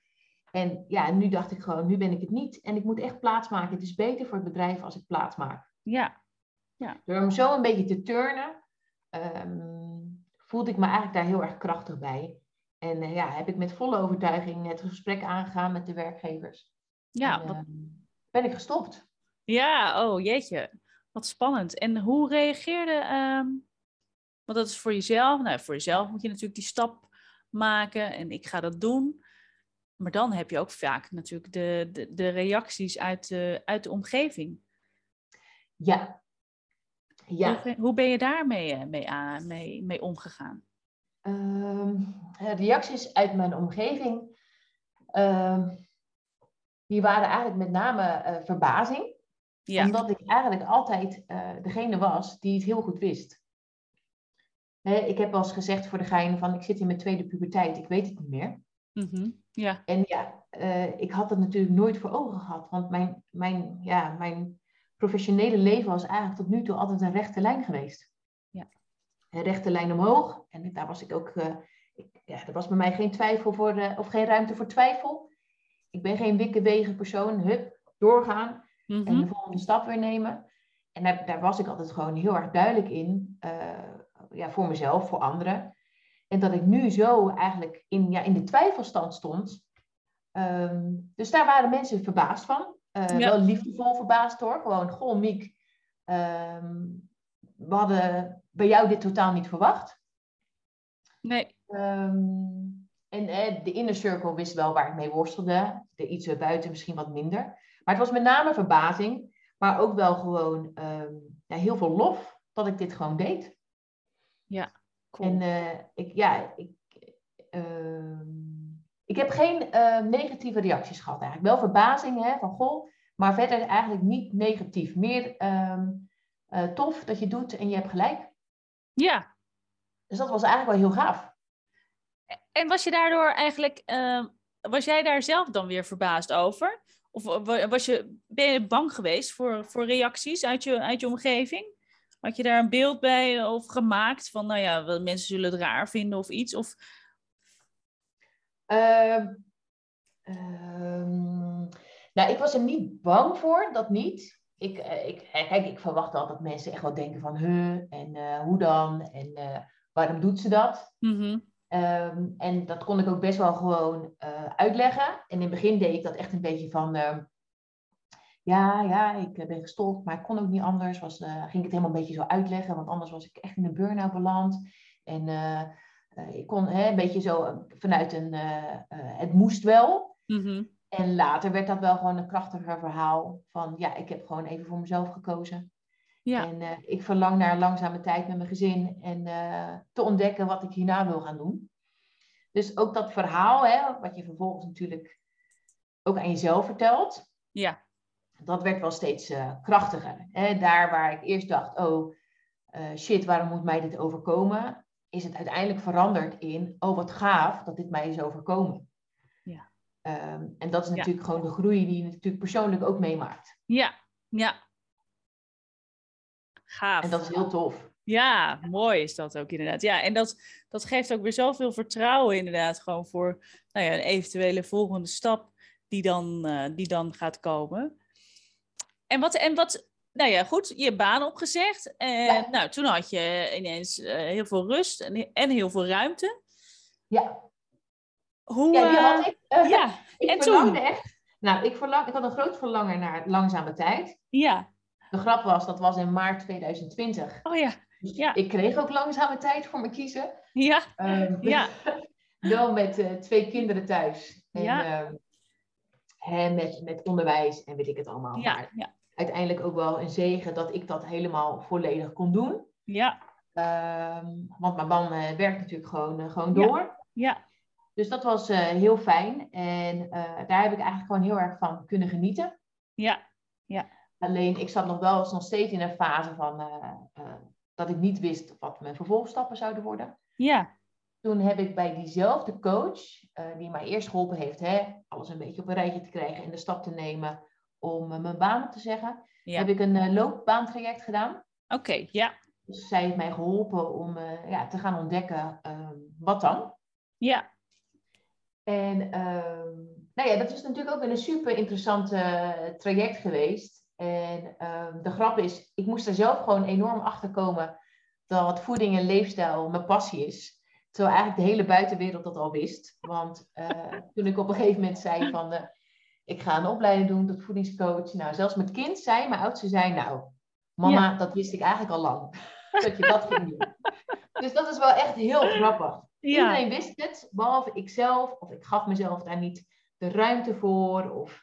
En 0.56 0.84
ja, 0.88 1.10
nu 1.10 1.28
dacht 1.28 1.50
ik 1.50 1.62
gewoon, 1.62 1.86
nu 1.86 1.96
ben 1.96 2.12
ik 2.12 2.20
het 2.20 2.30
niet. 2.30 2.60
En 2.60 2.76
ik 2.76 2.84
moet 2.84 3.00
echt 3.00 3.20
plaatsmaken. 3.20 3.74
Het 3.74 3.82
is 3.82 3.94
beter 3.94 4.26
voor 4.26 4.34
het 4.34 4.46
bedrijf 4.46 4.82
als 4.82 4.96
ik 4.96 5.06
plaats 5.06 5.36
maak. 5.36 5.70
Ja. 5.82 6.22
ja. 6.76 7.00
Door 7.04 7.16
hem 7.16 7.30
zo 7.30 7.54
een 7.54 7.62
beetje 7.62 7.84
te 7.84 8.02
turnen, 8.02 8.64
um, 9.10 10.24
voelde 10.36 10.70
ik 10.70 10.76
me 10.76 10.84
eigenlijk 10.84 11.14
daar 11.14 11.24
heel 11.24 11.42
erg 11.42 11.58
krachtig 11.58 11.98
bij. 11.98 12.36
En 12.78 13.02
uh, 13.02 13.14
ja, 13.14 13.30
heb 13.30 13.48
ik 13.48 13.56
met 13.56 13.72
volle 13.72 13.98
overtuiging 13.98 14.66
het 14.66 14.80
gesprek 14.80 15.22
aangegaan 15.22 15.72
met 15.72 15.86
de 15.86 15.94
werkgevers. 15.94 16.72
Ja, 17.10 17.42
en, 17.42 17.48
uh, 17.48 17.60
ben 18.30 18.44
ik 18.44 18.52
gestopt. 18.52 19.08
Ja, 19.44 20.06
oh 20.06 20.20
jeetje. 20.20 20.80
Wat 21.12 21.26
spannend. 21.26 21.78
En 21.78 21.98
hoe 21.98 22.28
reageerde, 22.28 22.92
um, 22.92 23.66
want 24.44 24.58
dat 24.58 24.68
is 24.68 24.78
voor 24.78 24.92
jezelf, 24.92 25.42
nou 25.42 25.60
voor 25.60 25.74
jezelf 25.74 26.10
moet 26.10 26.22
je 26.22 26.28
natuurlijk 26.28 26.54
die 26.54 26.64
stap 26.64 27.16
maken 27.50 28.14
en 28.14 28.30
ik 28.30 28.46
ga 28.46 28.60
dat 28.60 28.80
doen. 28.80 29.24
Maar 29.96 30.10
dan 30.10 30.32
heb 30.32 30.50
je 30.50 30.58
ook 30.58 30.70
vaak 30.70 31.10
natuurlijk 31.10 31.52
de, 31.52 31.88
de, 31.92 32.14
de 32.14 32.28
reacties 32.28 32.98
uit 32.98 33.28
de, 33.28 33.62
uit 33.64 33.82
de 33.82 33.90
omgeving. 33.90 34.58
Ja, 35.76 36.22
ja. 37.26 37.62
Hoe, 37.62 37.74
hoe, 37.78 37.94
ben 37.94 38.08
je 38.08 38.18
daarmee 38.18 38.72
eh, 38.72 38.84
mee, 38.84 39.10
aan, 39.10 39.46
mee, 39.46 39.82
mee 39.82 40.02
omgegaan? 40.02 40.62
Um, 41.22 42.14
reacties 42.38 43.14
uit 43.14 43.34
mijn 43.34 43.54
omgeving, 43.54 44.40
um, 45.12 45.88
die 46.86 47.02
waren 47.02 47.28
eigenlijk 47.28 47.56
met 47.56 47.70
name 47.70 48.02
uh, 48.02 48.44
verbazing. 48.44 49.14
Ja. 49.62 49.84
Omdat 49.84 50.10
ik 50.10 50.20
eigenlijk 50.26 50.62
altijd 50.62 51.24
uh, 51.26 51.62
degene 51.62 51.98
was 51.98 52.40
die 52.40 52.54
het 52.54 52.64
heel 52.64 52.82
goed 52.82 52.98
wist. 52.98 53.44
Hè, 54.80 54.94
ik 54.94 55.18
heb 55.18 55.30
wel 55.30 55.42
eens 55.42 55.52
gezegd 55.52 55.86
voor 55.86 55.98
de 55.98 56.04
gein 56.04 56.38
van 56.38 56.54
ik 56.54 56.62
zit 56.62 56.80
in 56.80 56.86
mijn 56.86 56.98
tweede 56.98 57.26
puberteit, 57.26 57.76
ik 57.76 57.88
weet 57.88 58.06
het 58.06 58.18
niet 58.18 58.28
meer. 58.28 58.60
Mm 58.92 59.08
-hmm. 59.10 59.44
Ja. 59.56 59.82
En 59.84 60.04
ja, 60.06 60.44
ik 60.96 61.10
had 61.10 61.30
het 61.30 61.38
natuurlijk 61.38 61.74
nooit 61.74 61.98
voor 61.98 62.10
ogen 62.10 62.40
gehad. 62.40 62.70
Want 62.70 62.90
mijn, 62.90 63.24
mijn, 63.30 63.78
ja, 63.80 64.16
mijn 64.18 64.60
professionele 64.96 65.58
leven 65.58 65.90
was 65.90 66.06
eigenlijk 66.06 66.38
tot 66.38 66.48
nu 66.48 66.62
toe 66.62 66.76
altijd 66.76 67.00
een 67.00 67.12
rechte 67.12 67.40
lijn 67.40 67.64
geweest. 67.64 68.14
Ja. 68.50 68.68
rechte 69.30 69.70
lijn 69.70 69.92
omhoog. 69.92 70.44
En 70.50 70.72
daar 70.72 70.86
was 70.86 71.02
ik 71.02 71.14
ook, 71.14 71.32
ik, 71.94 72.20
ja, 72.24 72.46
er 72.46 72.52
was 72.52 72.68
bij 72.68 72.76
mij 72.76 72.92
geen 72.92 73.10
twijfel 73.10 73.52
voor, 73.52 73.94
of 73.98 74.06
geen 74.06 74.24
ruimte 74.24 74.56
voor 74.56 74.66
twijfel. 74.66 75.32
Ik 75.90 76.02
ben 76.02 76.16
geen 76.16 76.36
wikkewegen 76.36 76.96
persoon. 76.96 77.40
Hup, 77.40 77.78
doorgaan 77.98 78.64
en 78.86 79.04
de 79.04 79.10
mhm. 79.10 79.26
volgende 79.26 79.58
stap 79.58 79.86
weer 79.86 79.98
nemen. 79.98 80.44
En 80.92 81.02
daar, 81.02 81.26
daar, 81.26 81.40
was 81.40 81.58
ik 81.58 81.66
altijd 81.66 81.92
gewoon 81.92 82.14
heel 82.14 82.36
erg 82.36 82.50
duidelijk 82.50 82.88
in, 82.88 83.38
ja, 84.30 84.50
voor 84.50 84.68
mezelf, 84.68 85.08
voor 85.08 85.18
anderen. 85.18 85.75
En 86.28 86.40
dat 86.40 86.52
ik 86.52 86.62
nu 86.62 86.90
zo 86.90 87.28
eigenlijk 87.28 87.84
in, 87.88 88.10
ja, 88.10 88.22
in 88.22 88.32
de 88.32 88.42
twijfelstand 88.42 89.14
stond. 89.14 89.64
Ehm, 90.32 90.92
dus 91.14 91.30
daar 91.30 91.46
waren 91.46 91.70
mensen 91.70 92.02
verbaasd 92.02 92.44
van. 92.44 92.74
Uh, 92.92 93.04
Wel 93.04 93.40
liefdevol 93.40 93.94
verbaasd 93.94 94.40
hoor. 94.40 94.60
Gewoon, 94.60 94.90
goh 94.90 95.18
Miek, 95.18 95.56
ehm, 96.04 96.84
we 97.56 97.74
hadden 97.74 98.42
bij 98.50 98.66
jou 98.66 98.88
dit 98.88 99.00
totaal 99.00 99.32
niet 99.32 99.48
verwacht. 99.48 100.00
Nee. 101.20 101.56
Ehm, 101.66 102.18
en 103.08 103.28
eh, 103.28 103.64
de 103.64 103.72
inner 103.72 103.94
circle 103.94 104.34
wist 104.34 104.54
wel 104.54 104.72
waar 104.72 104.88
ik 104.88 104.94
mee 104.94 105.10
worstelde. 105.10 105.86
De 105.94 106.08
iets 106.08 106.36
buiten 106.36 106.70
misschien 106.70 106.94
wat 106.94 107.12
minder. 107.12 107.40
Maar 107.84 107.94
het 107.94 107.98
was 107.98 108.10
met 108.10 108.22
name 108.22 108.54
verbazing. 108.54 109.34
Maar 109.58 109.78
ook 109.78 109.94
wel 109.94 110.14
gewoon 110.14 110.70
ja, 111.46 111.56
heel 111.56 111.76
veel 111.76 111.90
lof 111.90 112.40
dat 112.52 112.66
ik 112.66 112.78
dit 112.78 112.92
gewoon 112.92 113.16
deed. 113.16 113.56
Ja. 114.46 114.72
En 115.18 115.40
uh, 115.40 115.72
ik, 115.94 116.12
ja, 116.14 116.52
ik, 116.56 116.70
uh, 117.50 118.20
ik 119.04 119.16
heb 119.16 119.30
geen 119.30 119.68
uh, 119.74 119.98
negatieve 119.98 120.60
reacties 120.60 121.00
gehad 121.00 121.20
eigenlijk. 121.20 121.50
Wel 121.50 121.58
verbazing 121.58 122.22
hè, 122.22 122.38
van 122.38 122.50
goh, 122.50 122.90
maar 123.16 123.34
verder 123.34 123.60
eigenlijk 123.60 124.02
niet 124.02 124.32
negatief. 124.32 124.94
Meer 124.94 125.34
um, 125.38 126.08
tof 126.74 127.04
dat 127.04 127.18
je 127.18 127.26
doet 127.26 127.56
en 127.56 127.68
je 127.68 127.74
hebt 127.74 127.90
gelijk. 127.90 128.30
Ja. 128.92 129.34
Dus 130.06 130.18
dat 130.18 130.28
was 130.28 130.42
eigenlijk 130.42 130.78
wel 130.78 130.90
heel 130.90 131.02
gaaf. 131.02 131.34
En 132.52 132.68
was 132.68 132.84
je 132.84 132.90
daardoor 132.90 133.28
eigenlijk, 133.28 133.82
ehm, 133.84 134.26
was 134.60 134.84
jij 134.84 135.02
daar 135.02 135.22
zelf 135.22 135.48
dan 135.48 135.66
weer 135.66 135.84
verbaasd 135.84 136.32
over? 136.32 136.82
Of 137.10 137.24
was 137.68 137.84
je, 137.84 138.18
ben 138.26 138.52
je 138.52 138.66
bang 138.66 138.92
geweest 138.92 139.32
voor, 139.32 139.64
voor 139.64 139.86
reacties 139.86 140.44
uit 140.44 140.64
je, 140.64 140.80
uit 140.80 141.00
je 141.00 141.06
omgeving? 141.06 141.75
Had 142.20 142.36
je 142.36 142.42
daar 142.42 142.58
een 142.58 142.68
beeld 142.68 143.00
bij 143.00 143.44
of 143.44 143.66
gemaakt 143.66 144.30
van, 144.30 144.46
nou 144.46 144.60
ja, 144.60 144.98
mensen 144.98 145.26
zullen 145.26 145.50
het 145.50 145.60
raar 145.60 145.88
vinden 145.88 146.18
of 146.18 146.28
iets? 146.28 146.54
Of... 146.54 146.74
Uh, 148.66 149.24
uh, 150.24 151.06
nou, 152.12 152.30
ik 152.30 152.38
was 152.38 152.54
er 152.54 152.62
niet 152.62 153.02
bang 153.02 153.38
voor, 153.38 153.70
dat 153.72 153.90
niet. 153.90 154.40
Ik, 154.58 154.78
uh, 154.78 155.08
ik, 155.08 155.20
eh, 155.20 155.48
kijk, 155.48 155.66
ik 155.66 155.78
verwacht 155.78 156.14
al 156.14 156.26
dat 156.26 156.40
mensen 156.40 156.72
echt 156.72 156.82
wel 156.82 156.94
denken 156.94 157.20
van, 157.20 157.36
huh, 157.36 157.92
en 157.92 158.14
eh, 158.14 158.40
hoe 158.40 158.58
dan? 158.58 159.02
En 159.02 159.32
waarom 159.92 160.20
doet 160.20 160.40
ze 160.40 160.48
dat? 160.48 160.94
Mm 160.98 161.54
en 162.38 162.66
dat 162.66 162.84
kon 162.84 162.98
ik 162.98 163.08
ook 163.08 163.20
best 163.20 163.38
wel 163.38 163.54
gewoon 163.54 164.14
uitleggen. 164.56 165.06
En 165.06 165.24
in 165.26 165.40
het 165.40 165.50
begin 165.50 165.78
deed 165.78 165.94
ik 165.94 166.04
dat 166.04 166.14
echt 166.14 166.32
een 166.32 166.40
beetje 166.40 166.70
van 166.70 166.94
ehm, 166.94 167.22
ja, 168.46 168.82
ja, 168.82 169.14
ik 169.14 169.38
eh, 169.38 169.46
ben 169.46 169.60
gestopt, 169.60 170.04
maar 170.04 170.14
ik 170.14 170.22
kon 170.22 170.38
ook 170.38 170.48
niet 170.48 170.62
anders. 170.62 170.98
Was, 170.98 171.20
uh, 171.20 171.28
ging 171.28 171.52
ik 171.52 171.62
het 171.62 171.70
helemaal 171.70 171.90
een 171.90 172.00
beetje 172.00 172.14
zo 172.14 172.22
uitleggen, 172.22 172.76
want 172.76 172.88
anders 172.88 173.10
was 173.10 173.26
ik 173.26 173.36
echt 173.36 173.56
in 173.56 173.64
een 173.64 173.74
burn-out 173.74 174.12
beland. 174.12 174.68
En 175.04 175.26
uh, 175.26 175.62
ik 176.30 176.46
kon 176.46 176.66
hè, 176.66 176.88
een 176.88 176.96
beetje 176.96 177.20
zo 177.20 177.64
vanuit 177.78 178.12
een, 178.12 178.34
het 178.94 179.32
moest 179.32 179.62
wel. 179.62 180.16
Mhm. 180.26 180.62
En 180.88 181.14
later 181.14 181.52
werd 181.52 181.66
dat 181.66 181.78
wel 181.78 181.96
gewoon 181.96 182.16
een 182.16 182.26
krachtiger 182.26 182.78
verhaal 182.78 183.40
van, 183.50 183.74
ja, 183.76 183.94
ik 183.94 184.08
heb 184.08 184.26
gewoon 184.26 184.44
even 184.44 184.66
voor 184.66 184.78
mezelf 184.78 185.12
gekozen. 185.12 185.72
Ja. 186.22 186.46
En 186.46 186.82
ik 186.84 187.02
verlang 187.02 187.38
naar 187.38 187.58
langzame 187.58 188.00
tijd 188.00 188.28
met 188.28 188.36
mijn 188.36 188.48
gezin 188.48 188.96
en 189.00 189.24
te 189.92 190.02
ontdekken 190.02 190.46
wat 190.46 190.62
ik 190.62 190.72
hierna 190.72 191.06
wil 191.06 191.20
gaan 191.20 191.36
doen. 191.36 191.70
Dus 192.52 192.76
ook 192.76 192.94
dat 192.94 193.12
verhaal, 193.12 193.66
hè, 193.66 194.00
wat 194.00 194.16
je 194.16 194.24
vervolgens 194.24 194.66
natuurlijk 194.66 195.18
ook 196.02 196.18
aan 196.18 196.30
jezelf 196.30 196.66
vertelt. 196.66 197.32
Ja 197.50 197.84
dat 198.44 198.62
werd 198.62 198.80
wel 198.80 198.90
steeds 198.90 199.30
uh, 199.30 199.52
krachtiger. 199.62 200.28
Hè? 200.32 200.58
Daar 200.58 200.90
waar 200.90 201.12
ik 201.12 201.22
eerst 201.22 201.48
dacht, 201.48 201.78
oh 201.78 202.14
uh, 202.74 202.96
shit, 202.96 203.24
waarom 203.24 203.48
moet 203.48 203.64
mij 203.64 203.80
dit 203.80 203.96
overkomen? 203.96 204.84
Is 205.08 205.24
het 205.24 205.34
uiteindelijk 205.34 205.80
veranderd 205.80 206.38
in, 206.38 206.76
oh 206.78 206.96
wat 206.96 207.10
gaaf 207.10 207.62
dat 207.62 207.76
dit 207.76 207.90
mij 207.90 208.08
is 208.08 208.20
overkomen. 208.20 208.88
Ja. 209.42 209.70
Um, 210.02 210.54
en 210.58 210.70
dat 210.70 210.84
is 210.84 210.90
natuurlijk 210.90 211.24
gewoon 211.24 211.42
de 211.42 211.50
groei 211.50 211.86
die 211.86 211.96
je 211.96 212.02
natuurlijk 212.02 212.38
persoonlijk 212.38 212.84
ook 212.84 212.98
meemaakt. 212.98 213.58
Ja, 213.64 213.94
ja. 214.28 214.64
Gaaf. 216.64 217.04
En 217.04 217.10
dat 217.10 217.20
is 217.20 217.28
heel 217.28 217.48
tof. 217.48 217.90
Ja, 218.02 218.60
mooi 218.70 219.02
is 219.02 219.14
dat 219.14 219.38
ook 219.38 219.50
inderdaad. 219.50 219.82
Ja, 219.82 220.02
en 220.02 220.14
dat, 220.14 220.40
dat 220.68 220.84
geeft 220.84 221.12
ook 221.12 221.22
weer 221.22 221.32
zoveel 221.32 221.72
vertrouwen 221.72 222.36
inderdaad 222.36 222.80
gewoon 222.80 223.06
voor 223.06 223.44
nou 223.72 223.86
ja, 223.86 223.92
een 223.92 224.00
eventuele 224.00 224.62
volgende 224.62 225.06
stap 225.06 225.52
die 225.88 226.02
dan, 226.02 226.42
uh, 226.46 226.64
die 226.74 226.88
dan 226.88 227.14
gaat 227.14 227.40
komen. 227.40 228.00
En 229.06 229.20
wat, 229.20 229.34
en 229.34 229.54
wat, 229.54 229.88
nou 230.12 230.30
ja, 230.30 230.44
goed, 230.44 230.72
je 230.76 230.96
baan 230.96 231.22
opgezegd. 231.22 231.96
En 231.96 232.50
nou, 232.50 232.68
toen 232.68 232.84
had 232.84 233.10
je 233.10 233.52
ineens 233.56 233.98
uh, 233.98 234.14
heel 234.14 234.46
veel 234.46 234.66
rust 234.66 235.00
en, 235.00 235.32
en 235.32 235.50
heel 235.50 235.70
veel 235.70 235.86
ruimte. 235.86 236.40
Ja. 237.06 237.44
Hoe, 238.42 238.74
ja, 238.74 238.88
die 238.88 238.98
had 238.98 239.26
ik. 239.26 239.38
Uh, 239.48 239.70
ja, 239.70 239.98
ik 240.18 240.28
en 240.28 240.42
verlangde 240.42 240.78
toen? 240.78 240.86
echt. 240.86 241.16
Nou, 241.38 241.64
ik, 241.64 241.76
verlang, 241.76 242.06
ik 242.06 242.12
had 242.12 242.22
een 242.22 242.30
groot 242.30 242.58
verlangen 242.58 242.98
naar 242.98 243.28
langzame 243.28 243.72
tijd. 243.72 244.18
Ja. 244.28 244.70
De 245.10 245.18
grap 245.18 245.44
was, 245.44 245.66
dat 245.66 245.78
was 245.78 245.96
in 245.96 246.12
maart 246.12 246.40
2020. 246.40 247.40
Oh 247.42 247.56
ja. 247.56 247.74
Dus 247.98 248.16
ja. 248.16 248.34
ik 248.34 248.48
kreeg 248.48 248.76
ook 248.76 248.90
langzame 248.90 249.36
tijd 249.38 249.66
voor 249.66 249.80
me 249.80 249.90
kiezen. 249.90 250.32
Ja. 250.52 250.82
Um, 250.96 251.38
ja. 251.54 251.68
wel 252.40 252.72
met 252.72 252.98
uh, 252.98 253.12
twee 253.12 253.50
kinderen 253.50 253.86
thuis. 253.86 254.46
En, 254.52 254.62
ja. 254.62 255.02
Uh, 255.02 255.08
hè, 256.18 256.50
met, 256.50 256.80
met 256.84 257.04
onderwijs 257.04 257.64
en 257.64 257.76
weet 257.76 257.86
ik 257.86 257.96
het 257.96 258.06
allemaal. 258.06 258.36
Ja, 258.36 258.54
maar 258.54 258.70
ja. 258.74 258.95
Uiteindelijk 259.16 259.66
ook 259.66 259.74
wel 259.74 260.00
een 260.00 260.10
zegen 260.10 260.54
dat 260.54 260.74
ik 260.74 260.86
dat 260.86 261.06
helemaal 261.06 261.60
volledig 261.60 262.12
kon 262.12 262.32
doen. 262.32 262.66
Ja. 262.84 263.22
Um, 263.52 264.46
want 264.58 264.76
mijn 264.76 264.88
man 264.88 265.12
uh, 265.12 265.30
werkt 265.30 265.58
natuurlijk 265.58 265.88
gewoon, 265.88 266.20
uh, 266.20 266.30
gewoon 266.30 266.54
door. 266.54 266.78
Ja. 266.78 266.98
ja. 267.12 267.44
Dus 267.94 268.08
dat 268.08 268.24
was 268.24 268.50
uh, 268.50 268.58
heel 268.58 268.96
fijn. 268.96 269.50
En 269.50 270.08
daar 270.46 270.62
heb 270.62 270.72
ik 270.72 270.78
eigenlijk 270.78 271.06
gewoon 271.06 271.22
heel 271.22 271.40
erg 271.40 271.58
van 271.58 271.86
kunnen 271.86 272.08
genieten. 272.08 272.58
Ja. 272.94 273.28
ja. 273.64 273.88
Alleen 274.18 274.56
ik 274.56 274.68
zat 274.68 274.86
nog 274.86 274.98
wel 274.98 275.18
eens 275.18 275.32
nog 275.32 275.42
steeds 275.42 275.72
in 275.72 275.80
een 275.80 275.94
fase 275.94 276.34
van 276.34 276.62
dat 277.74 277.88
ik 277.88 277.96
niet 277.96 278.20
wist 278.20 278.56
wat 278.58 278.80
mijn 278.80 278.96
vervolgstappen 278.96 279.56
zouden 279.56 279.82
worden. 279.82 280.18
Ja 280.34 280.74
toen 281.20 281.38
heb 281.38 281.58
ik 281.58 281.74
bij 281.74 281.94
diezelfde 281.94 282.58
coach, 282.58 283.00
die 283.58 283.70
mij 283.70 283.84
eerst 283.84 284.08
geholpen 284.08 284.36
heeft, 284.36 284.60
hè, 284.60 284.82
alles 285.08 285.28
een 285.28 285.38
beetje 285.38 285.62
op 285.62 285.68
een 285.68 285.74
rijtje 285.74 286.00
te 286.00 286.10
krijgen 286.10 286.44
en 286.44 286.50
de 286.50 286.56
stap 286.56 286.82
te 286.82 286.90
nemen 286.90 287.42
om 287.78 288.12
uh, 288.12 288.18
mijn 288.18 288.38
baan 288.38 288.64
op 288.64 288.70
te 288.70 288.80
zeggen, 288.80 289.22
ja. 289.44 289.58
heb 289.58 289.68
ik 289.68 289.80
een 289.80 289.94
uh, 289.94 290.12
loopbaantraject 290.12 291.02
gedaan. 291.02 291.30
Oké, 291.30 291.74
okay, 291.74 292.08
ja. 292.12 292.34
Dus 292.64 292.88
zij 292.88 293.02
heeft 293.02 293.16
mij 293.16 293.32
geholpen 293.32 293.94
om 293.94 294.18
ja, 294.48 294.66
te 294.66 294.78
gaan 294.78 294.98
ontdekken 294.98 295.58
ehm, 295.62 295.96
wat 296.18 296.40
dan. 296.40 296.74
Ja. 297.16 297.54
En 298.64 299.12
ehm, 299.12 299.74
nou 300.14 300.28
ja, 300.28 300.36
dat 300.36 300.52
is 300.52 300.62
natuurlijk 300.62 300.96
ook 300.96 301.02
een 301.02 301.16
super 301.16 301.58
interessante 301.58 302.74
traject 302.78 303.16
geweest. 303.16 303.84
En 303.96 304.54
ehm, 304.58 305.02
de 305.02 305.10
grap 305.10 305.38
is, 305.38 305.72
ik 305.74 305.86
moest 305.86 306.06
er 306.06 306.14
zelf 306.14 306.38
gewoon 306.38 306.64
enorm 306.64 307.00
achter 307.00 307.30
komen 307.30 307.78
dat 308.26 308.60
voeding 308.60 308.98
en 308.98 309.06
leefstijl 309.06 309.68
mijn 309.68 309.84
passie 309.84 310.26
is. 310.26 310.60
Terwijl 310.90 311.16
eigenlijk 311.16 311.46
de 311.46 311.54
hele 311.54 311.68
buitenwereld 311.68 312.24
dat 312.24 312.36
al 312.36 312.50
wist. 312.50 312.96
Want 313.00 313.50
uh, 313.54 313.92
toen 314.14 314.26
ik 314.26 314.38
op 314.38 314.48
een 314.48 314.54
gegeven 314.54 314.80
moment 314.80 314.98
zei 314.98 315.30
van... 315.30 315.52
Uh, 315.52 315.60
ik 316.26 316.42
ga 316.42 316.58
een 316.58 316.66
opleiding 316.66 317.08
doen 317.08 317.26
tot 317.26 317.42
voedingscoach. 317.42 318.12
Nou, 318.12 318.34
zelfs 318.34 318.54
mijn 318.54 318.72
kind 318.72 318.98
zei, 318.98 319.28
mijn 319.28 319.40
oudste 319.40 319.68
zei... 319.68 319.92
Nou, 319.92 320.20
mama, 320.74 321.10
ja. 321.10 321.16
dat 321.16 321.32
wist 321.32 321.52
ik 321.52 321.60
eigenlijk 321.60 321.92
al 321.92 322.00
lang. 322.00 322.30
dat 322.84 322.96
je 322.96 323.02
dat 323.02 323.26
ging 323.30 323.48
doen. 323.48 323.74
Dus 324.32 324.52
dat 324.52 324.68
is 324.68 324.78
wel 324.78 324.92
echt 324.92 325.14
heel 325.14 325.40
grappig. 325.40 326.00
Ja. 326.18 326.28
Iedereen 326.28 326.68
wist 326.68 326.92
het, 326.94 327.28
behalve 327.30 327.70
ikzelf. 327.72 328.36
Of 328.38 328.50
ik 328.50 328.64
gaf 328.64 328.86
mezelf 328.86 329.22
daar 329.22 329.38
niet 329.38 329.66
de 329.96 330.08
ruimte 330.08 330.54
voor. 330.54 331.10
Of 331.10 331.42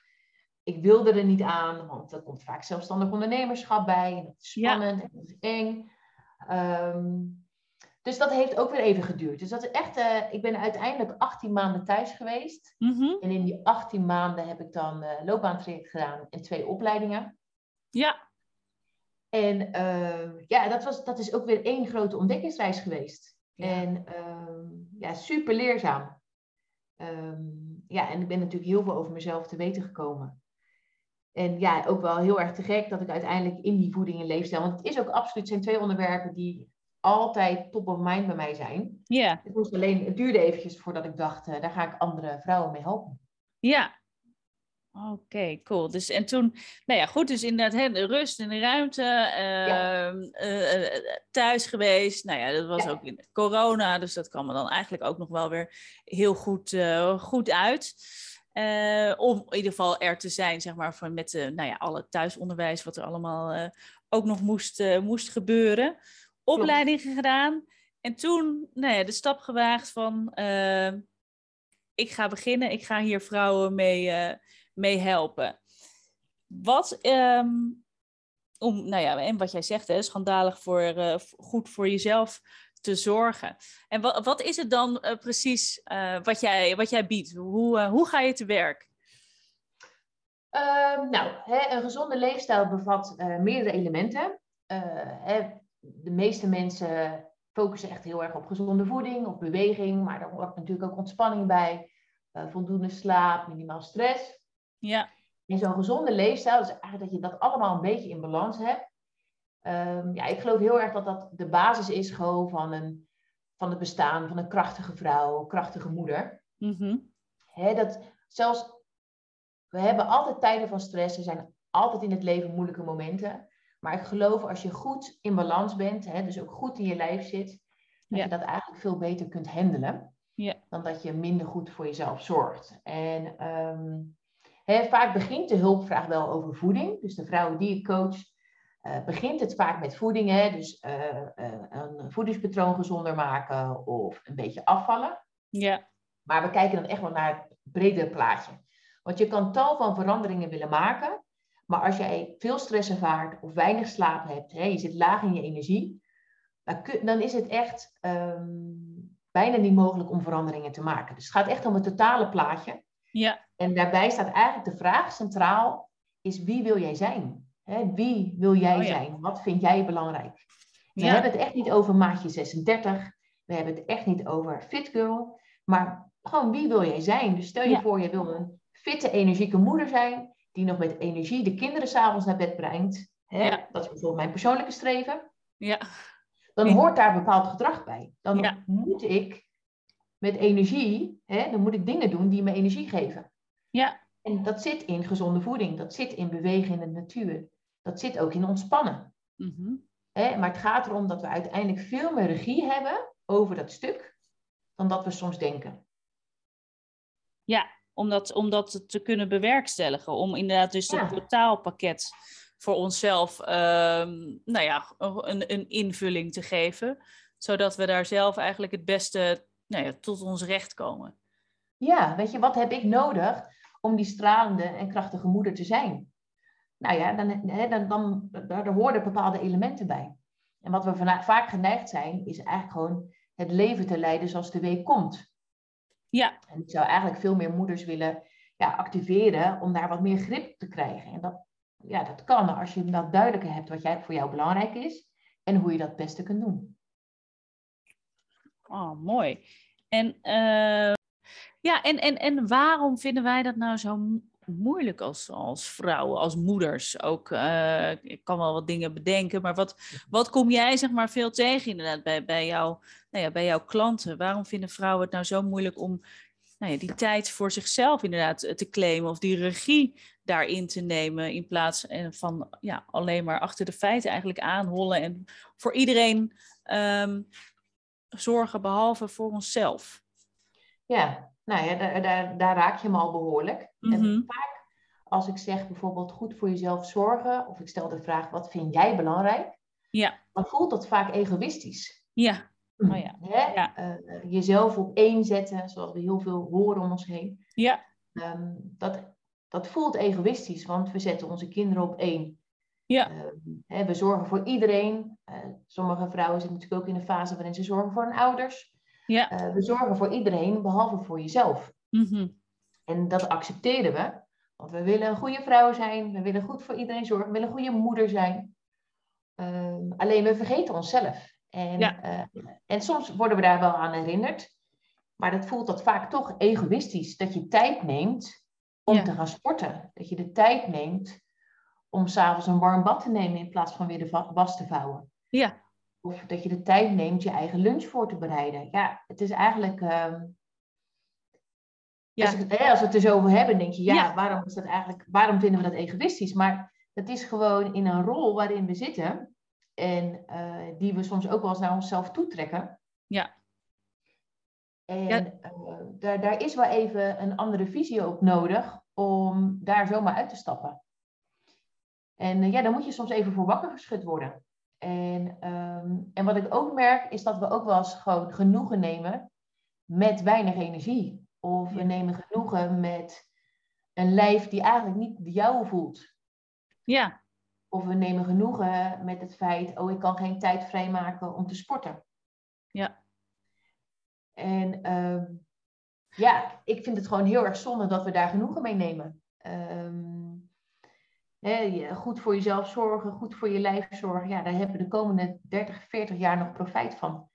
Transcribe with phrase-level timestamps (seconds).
[0.64, 1.88] ik wilde er niet aan.
[1.88, 4.18] Want er komt vaak zelfstandig ondernemerschap bij.
[4.18, 5.04] En dat is spannend ja.
[5.04, 5.92] en dat is eng.
[6.50, 7.43] Um,
[8.04, 9.40] dus dat heeft ook weer even geduurd.
[9.40, 12.76] Dus dat is echt, uh, ik ben uiteindelijk 18 maanden thuis geweest.
[12.78, 13.18] Mm -hmm.
[13.22, 17.38] En in die 18 maanden heb ik dan uh, loopbaantraject gedaan en twee opleidingen.
[17.90, 18.32] Ja.
[19.30, 23.38] En uh, ja, dat, was, dat is ook weer één grote ontdekkingsreis geweest.
[23.56, 23.68] Ja.
[23.68, 24.06] En
[25.00, 26.22] ja, super leerzaam.
[26.98, 30.42] Um, ja, en ik ben natuurlijk heel veel over mezelf te weten gekomen.
[31.32, 34.26] En ja, ook wel heel erg te gek dat ik uiteindelijk in die voeding en
[34.26, 34.62] leefstijl...
[34.62, 36.73] Want het is ook absoluut, zijn twee onderwerpen die
[37.04, 39.02] altijd top of mind bij mij zijn.
[39.04, 39.42] Ja.
[39.44, 42.72] Het, moest alleen, het duurde eventjes voordat ik dacht, uh, daar ga ik andere vrouwen
[42.72, 43.20] mee helpen.
[43.60, 44.02] Ja.
[45.12, 45.92] Oké, cool.
[45.92, 50.12] Dus en toen, nou ja, goed, dus inderdaad hè, de rust en de ruimte, ja.
[50.12, 50.88] uh,
[51.32, 52.26] thuis geweest.
[52.26, 52.90] Nou ja, dat was Ja.
[52.90, 56.78] ook in corona, dus dat kwam er dan eigenlijk ook nog wel weer heel goed,
[57.18, 57.96] goed uit.
[58.54, 61.76] Uh, om in ieder geval er te zijn, zeg maar, van met uh, nou ja,
[61.76, 63.68] alle thuisonderwijs, wat er allemaal uh,
[64.10, 65.98] ook nog moest, moest gebeuren.
[66.44, 67.16] Opleiding Klopt.
[67.16, 67.66] gedaan.
[68.02, 70.32] En toen nou ja, de stap gewaagd van,
[71.96, 74.36] ik ga beginnen, ik ga hier vrouwen mee,
[74.74, 75.60] mee helpen.
[76.48, 77.84] Wat, um,
[78.58, 80.94] om, nou ja, en wat jij zegt, hè, schandalig voor,
[81.38, 82.42] goed voor jezelf
[82.84, 83.56] te zorgen.
[83.88, 87.36] En wat, wat is het dan uh, precies uh, wat, jij, wat jij biedt?
[87.36, 88.88] Hoe, uh, hoe ga je te werk?
[90.50, 94.40] Ehm, nou, hè, een gezonde leefstijl bevat meerdere elementen.
[94.66, 95.50] Hè,
[95.84, 100.56] de meeste mensen focussen echt heel erg op gezonde voeding, op beweging, maar daar hoort
[100.56, 101.92] natuurlijk ook ontspanning bij,
[102.32, 104.42] voldoende slaap, minimaal stress.
[104.78, 105.10] Ja.
[105.46, 108.92] En zo'n gezonde leefstijl is eigenlijk dat je dat allemaal een beetje in balans hebt.
[109.62, 113.08] Um, ja, ik geloof heel erg dat dat de basis is gewoon van, een,
[113.58, 116.44] van het bestaan van een krachtige vrouw, een krachtige moeder.
[116.58, 117.14] Mm -hmm.
[117.46, 118.72] He, dat zelfs,
[119.70, 123.48] we hebben altijd tijden van stress, er zijn altijd in het leven moeilijke momenten.
[123.84, 126.96] Maar ik geloof als je goed in balans bent, he, dus ook goed in je
[126.96, 127.48] lijf zit,
[128.08, 128.24] dat Ja.
[128.24, 130.16] je dat eigenlijk veel beter kunt handelen.
[130.34, 130.54] Ja.
[130.70, 132.80] Dan dat je minder goed voor jezelf zorgt.
[132.84, 134.02] En ehm,
[134.66, 137.02] he, vaak begint de hulpvraag wel over voeding.
[137.02, 138.16] Dus de vrouwen die ik coach,
[138.82, 140.30] uh, begint het vaak met voeding.
[140.30, 140.52] Hè?
[140.52, 145.26] Dus uh, uh, een voedingspatroon gezonder maken of een beetje afvallen.
[145.50, 145.90] Ja.
[146.22, 148.52] Maar we kijken dan echt wel naar het bredere plaatje.
[149.04, 151.23] Want je kan tal van veranderingen willen maken.
[151.66, 155.34] Maar als jij veel stress ervaart of weinig slaap hebt, hè, je zit laag in
[155.34, 156.02] je energie,
[157.04, 161.16] dan, is het echt um, bijna niet mogelijk om veranderingen te maken.
[161.16, 162.84] Dus het gaat echt om het totale plaatje.
[163.12, 163.46] Ja.
[163.56, 165.90] En daarbij staat eigenlijk de vraag centraal,
[166.22, 167.48] is wie wil jij zijn?
[167.64, 168.88] Hè, wie wil jij Oh ja.
[168.88, 169.20] zijn?
[169.20, 170.36] Wat vind jij belangrijk?
[170.94, 171.14] We Ja.
[171.14, 173.12] hebben het echt niet over maatje 36.
[173.46, 175.40] We hebben het echt niet over fit girl.
[175.64, 177.36] Maar gewoon wie wil jij zijn?
[177.36, 177.82] Dus stel je Ja.
[177.82, 180.33] voor, je wil een fitte, energieke moeder zijn.
[180.54, 183.12] Die nog met energie de kinderen s'avonds naar bed brengt.
[183.26, 183.44] Hè?
[183.48, 183.68] Ja.
[183.72, 185.32] Dat is bijvoorbeeld mijn persoonlijke streven.
[185.58, 185.80] Ja.
[186.54, 188.14] Dan hoort daar bepaald gedrag bij.
[188.22, 188.64] Dan Ja.
[188.66, 189.46] moet ik
[190.18, 193.32] met energie, hè, dan moet ik dingen doen die me energie geven.
[193.70, 194.02] Ja.
[194.22, 195.78] En dat zit in gezonde voeding.
[195.78, 197.50] Dat zit in bewegen in de natuur.
[197.82, 199.16] Dat zit ook in ontspannen.
[199.36, 199.76] Mhm.
[200.12, 200.38] Hè?
[200.38, 204.16] Maar het gaat erom dat we uiteindelijk veel meer regie hebben over dat stuk
[204.76, 205.86] dan dat we soms denken.
[207.44, 210.14] Ja, om dat, om dat te kunnen bewerkstelligen.
[210.14, 211.00] Om inderdaad dus Ja.
[211.00, 212.10] het totaalpakket
[212.58, 216.98] voor onszelf ehm, nou ja, een, een invulling te geven.
[217.38, 221.18] Zodat we daar zelf eigenlijk het beste nou ja, tot ons recht komen.
[221.78, 223.44] Ja, weet je, wat heb ik nodig
[223.82, 226.12] om die stralende en krachtige moeder te zijn?
[226.78, 230.16] Nou ja, dan, hè, dan, dan, daar horen bepaalde elementen bij.
[230.62, 234.60] En wat we vaak geneigd zijn, is eigenlijk gewoon het leven te leiden zoals de
[234.60, 235.33] week komt.
[236.14, 238.24] Ja, En ik zou eigenlijk veel meer moeders willen
[238.58, 241.12] ja, activeren om daar wat meer grip te krijgen.
[241.12, 241.46] En dat,
[241.78, 245.10] ja, dat kan als je dat duidelijker hebt wat jij, voor jou belangrijk is
[245.44, 246.78] en hoe je dat het beste kunt doen.
[248.64, 249.46] oh, mooi.
[249.90, 250.94] En, eh,
[251.60, 256.36] ja, en, en, en waarom vinden wij dat nou zo moeilijk als, als vrouwen, als
[256.36, 257.02] moeders?
[257.02, 259.76] Ook, eh, ik kan wel wat dingen bedenken, maar wat,
[260.10, 262.78] wat kom jij zeg maar veel tegen inderdaad bij, bij, jou,
[263.12, 264.18] nou ja, bij jouw klanten?
[264.18, 266.02] Waarom vinden vrouwen het nou zo moeilijk om
[266.58, 270.82] nou ja, die tijd voor zichzelf inderdaad eh, te claimen of die regie daarin te
[270.82, 275.26] nemen in plaats eh, van ja, alleen maar achter de feiten eigenlijk aanhollen en
[275.58, 277.22] voor iedereen ehm,
[278.10, 280.04] zorgen behalve voor onszelf?
[280.86, 283.72] Ja, nou ja, daar, daar, daar raak je me al behoorlijk.
[283.80, 283.94] Mhm.
[283.94, 284.62] En vaak
[285.04, 288.74] als ik zeg bijvoorbeeld goed voor jezelf zorgen, of ik stel de vraag wat vind
[288.74, 289.58] jij belangrijk,
[289.90, 292.06] Ja, dan voelt dat vaak egoïstisch.
[292.14, 293.54] ja, Oh ja, Hè?
[293.54, 293.76] ja.
[293.76, 293.96] Eh,
[294.32, 297.46] jezelf op één zetten, zoals we heel veel horen om ons heen.
[297.48, 299.14] ja, Ehm, dat,
[299.48, 302.40] dat voelt egoïstisch, want we zetten onze kinderen op één.
[302.86, 303.36] ja, Ehm,
[303.68, 305.18] hè, we zorgen voor iedereen.
[305.24, 305.36] Eh,
[305.68, 308.73] sommige vrouwen zitten natuurlijk ook in een fase waarin ze zorgen voor hun ouders.
[309.14, 309.30] Ja.
[309.30, 311.72] Eh, we zorgen voor iedereen, behalve voor jezelf.
[311.90, 312.28] mhm,
[312.86, 314.22] En dat accepteren we.
[314.56, 316.12] Want we willen een goede vrouw zijn.
[316.12, 317.28] We willen goed voor iedereen zorgen.
[317.28, 318.56] We willen een goede moeder zijn.
[319.36, 321.32] Ehm, alleen we vergeten onszelf.
[321.50, 322.02] En, Ja.
[322.02, 324.56] eh, en soms worden we daar wel aan herinnerd.
[325.16, 327.18] Maar dat voelt dat vaak toch egoïstisch.
[327.18, 328.46] Dat je tijd neemt
[328.84, 329.04] om Ja.
[329.04, 329.92] te gaan sporten.
[329.94, 331.22] Dat je de tijd neemt
[331.90, 335.12] om s'avonds een warm bad te nemen in plaats van weer de was te vouwen.
[335.28, 335.63] ja,
[336.06, 338.68] Of dat je de tijd neemt je eigen lunch voor te bereiden.
[338.72, 339.82] Ja, het is eigenlijk.
[339.82, 340.26] ehm,
[342.14, 342.26] Ja.
[342.26, 344.14] Als, als we het er zo over hebben, denk je, ja, Ja.
[344.14, 346.34] waarom is dat eigenlijk, waarom vinden we dat egoïstisch?
[346.34, 349.36] Maar dat is gewoon in een rol waarin we zitten
[349.74, 352.80] en eh, die we soms ook wel eens naar onszelf toetrekken.
[353.08, 353.36] Ja.
[354.86, 355.26] En Ja.
[355.42, 355.52] eh,
[356.00, 360.36] daar, daar is wel even een andere visie op nodig om daar zomaar uit te
[360.36, 360.82] stappen.
[362.16, 364.46] En eh, ja, dan moet je soms even voor wakker geschud worden.
[364.84, 368.80] En, ehm, en wat ik ook merk, is dat we ook wel eens gewoon genoegen
[368.80, 369.32] nemen
[369.86, 371.28] met weinig energie.
[371.40, 373.30] Of we nemen genoegen met
[373.94, 376.14] een lijf die eigenlijk niet de jouwe voelt.
[376.84, 377.24] Ja,
[377.68, 381.56] Of we nemen genoegen met het feit, oh, ik kan geen tijd vrijmaken om te
[381.56, 382.04] sporten.
[382.72, 383.04] Ja.
[384.34, 385.26] En ehm,
[386.10, 389.24] ja, ik vind het gewoon heel erg zonde dat we daar genoegen mee nemen.
[389.38, 390.33] Ehm,
[391.96, 394.30] goed voor jezelf zorgen, goed voor je lijf zorgen.
[394.30, 397.30] Ja, daar hebben we de komende 30, 40 jaar nog profijt van.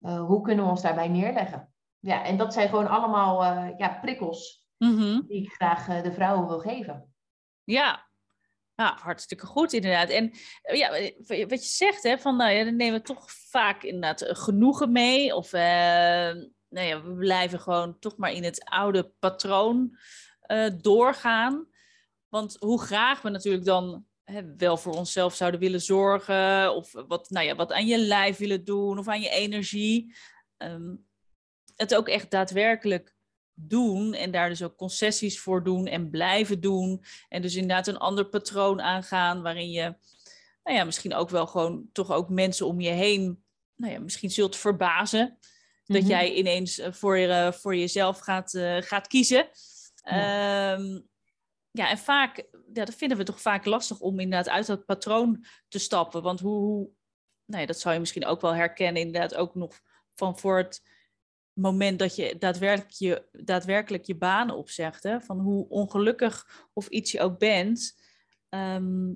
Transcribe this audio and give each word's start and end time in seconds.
Eh, 0.00 0.26
hoe 0.26 0.42
kunnen 0.42 0.64
we 0.64 0.70
ons 0.70 0.82
daarbij 0.82 1.08
neerleggen? 1.08 1.72
Ja, 1.98 2.24
en 2.24 2.36
dat 2.36 2.52
zijn 2.52 2.68
gewoon 2.68 2.88
allemaal 2.88 3.44
eh, 3.44 3.78
ja, 3.78 3.88
prikkels 3.88 4.66
Mhm. 4.78 5.20
die 5.26 5.42
ik 5.42 5.52
graag 5.52 5.88
eh, 5.88 6.02
de 6.02 6.12
vrouwen 6.12 6.48
wil 6.48 6.58
geven. 6.58 7.14
ja. 7.64 8.06
Ja, 8.74 8.98
hartstikke 9.02 9.46
goed 9.46 9.72
inderdaad. 9.72 10.08
En 10.08 10.32
ja, 10.72 10.90
wat 11.46 11.62
je 11.62 11.68
zegt, 11.68 12.02
hè, 12.02 12.18
van 12.18 12.36
nou 12.36 12.50
ja, 12.50 12.64
dan 12.64 12.76
nemen 12.76 12.98
we 12.98 13.06
toch 13.06 13.30
vaak 13.30 13.82
inderdaad 13.82 14.24
genoegen 14.26 14.92
mee. 14.92 15.34
Of 15.34 15.52
nou 15.52 16.86
ja, 16.86 17.02
we 17.02 17.14
blijven 17.14 17.60
gewoon 17.60 17.98
toch 17.98 18.16
maar 18.16 18.32
in 18.32 18.44
het 18.44 18.64
oude 18.64 19.12
patroon 19.18 19.96
doorgaan. 20.80 21.66
Want 22.28 22.56
hoe 22.58 22.80
graag 22.80 23.22
we 23.22 23.28
natuurlijk 23.28 23.64
dan 23.64 24.06
hè, 24.24 24.56
wel 24.56 24.76
voor 24.76 24.94
onszelf 24.94 25.34
zouden 25.34 25.60
willen 25.60 25.80
zorgen. 25.80 26.74
Of 26.74 26.92
wat, 26.92 27.30
nou 27.30 27.46
ja, 27.46 27.54
wat 27.54 27.72
aan 27.72 27.86
je 27.86 27.98
lijf 27.98 28.36
willen 28.36 28.64
doen 28.64 28.98
of 28.98 29.08
aan 29.08 29.20
je 29.20 29.30
energie. 29.30 30.14
Ehm, 30.56 30.94
het 31.76 31.94
ook 31.94 32.08
echt 32.08 32.30
daadwerkelijk 32.30 33.16
doen 33.54 34.14
en 34.14 34.30
daar 34.30 34.48
dus 34.48 34.62
ook 34.62 34.76
concessies 34.76 35.40
voor 35.40 35.64
doen 35.64 35.86
en 35.86 36.10
blijven 36.10 36.60
doen. 36.60 37.04
En 37.28 37.42
dus 37.42 37.54
inderdaad 37.54 37.86
een 37.86 37.98
ander 37.98 38.28
patroon 38.28 38.80
aangaan 38.80 39.42
waarin 39.42 39.70
je, 39.70 39.94
nou 40.62 40.76
ja, 40.76 40.84
misschien 40.84 41.14
ook 41.14 41.30
wel 41.30 41.46
gewoon 41.46 41.88
toch 41.92 42.12
ook 42.12 42.28
mensen 42.28 42.66
om 42.66 42.80
je 42.80 42.90
heen, 42.90 43.42
nou 43.76 43.92
ja, 43.92 44.00
misschien 44.00 44.30
zult 44.30 44.56
verbazen. 44.56 45.38
Dat 45.84 46.00
Mhm. 46.02 46.10
jij 46.10 46.34
ineens 46.34 46.78
eh, 46.78 46.92
voor, 46.92 47.16
je, 47.18 47.52
voor 47.52 47.76
jezelf 47.76 48.18
gaat, 48.18 48.54
eh, 48.54 48.76
gaat 48.80 49.06
kiezen. 49.06 49.48
Ja. 49.94 50.72
Ehm, 50.74 51.00
ja, 51.70 51.90
en 51.90 51.98
vaak, 51.98 52.36
ja, 52.72 52.84
dat 52.84 52.94
vinden 52.94 53.18
we 53.18 53.24
toch 53.24 53.40
vaak 53.40 53.64
lastig 53.64 54.00
om 54.00 54.20
inderdaad 54.20 54.48
uit 54.48 54.66
dat 54.66 54.84
patroon 54.84 55.44
te 55.68 55.78
stappen. 55.78 56.22
Want 56.22 56.40
hoe, 56.40 56.58
hoe 56.58 56.90
ja, 57.44 57.66
dat 57.66 57.80
zou 57.80 57.94
je 57.94 58.00
misschien 58.00 58.26
ook 58.26 58.40
wel 58.40 58.54
herkennen, 58.54 59.02
inderdaad 59.02 59.34
ook 59.34 59.54
nog 59.54 59.80
van 60.14 60.38
voor 60.38 60.56
het 60.56 60.82
moment 61.52 61.98
dat 61.98 62.16
je 62.16 62.36
daadwerkelijk 62.38 62.90
je, 62.90 63.28
daadwerkelijk 63.32 64.04
je 64.04 64.16
baan 64.16 64.50
opzegt. 64.50 65.02
Hè? 65.02 65.20
Van 65.20 65.38
hoe 65.38 65.68
ongelukkig 65.68 66.66
of 66.72 66.88
iets 66.88 67.12
je 67.12 67.20
ook 67.20 67.38
bent. 67.38 68.06
ehm, 68.48 69.12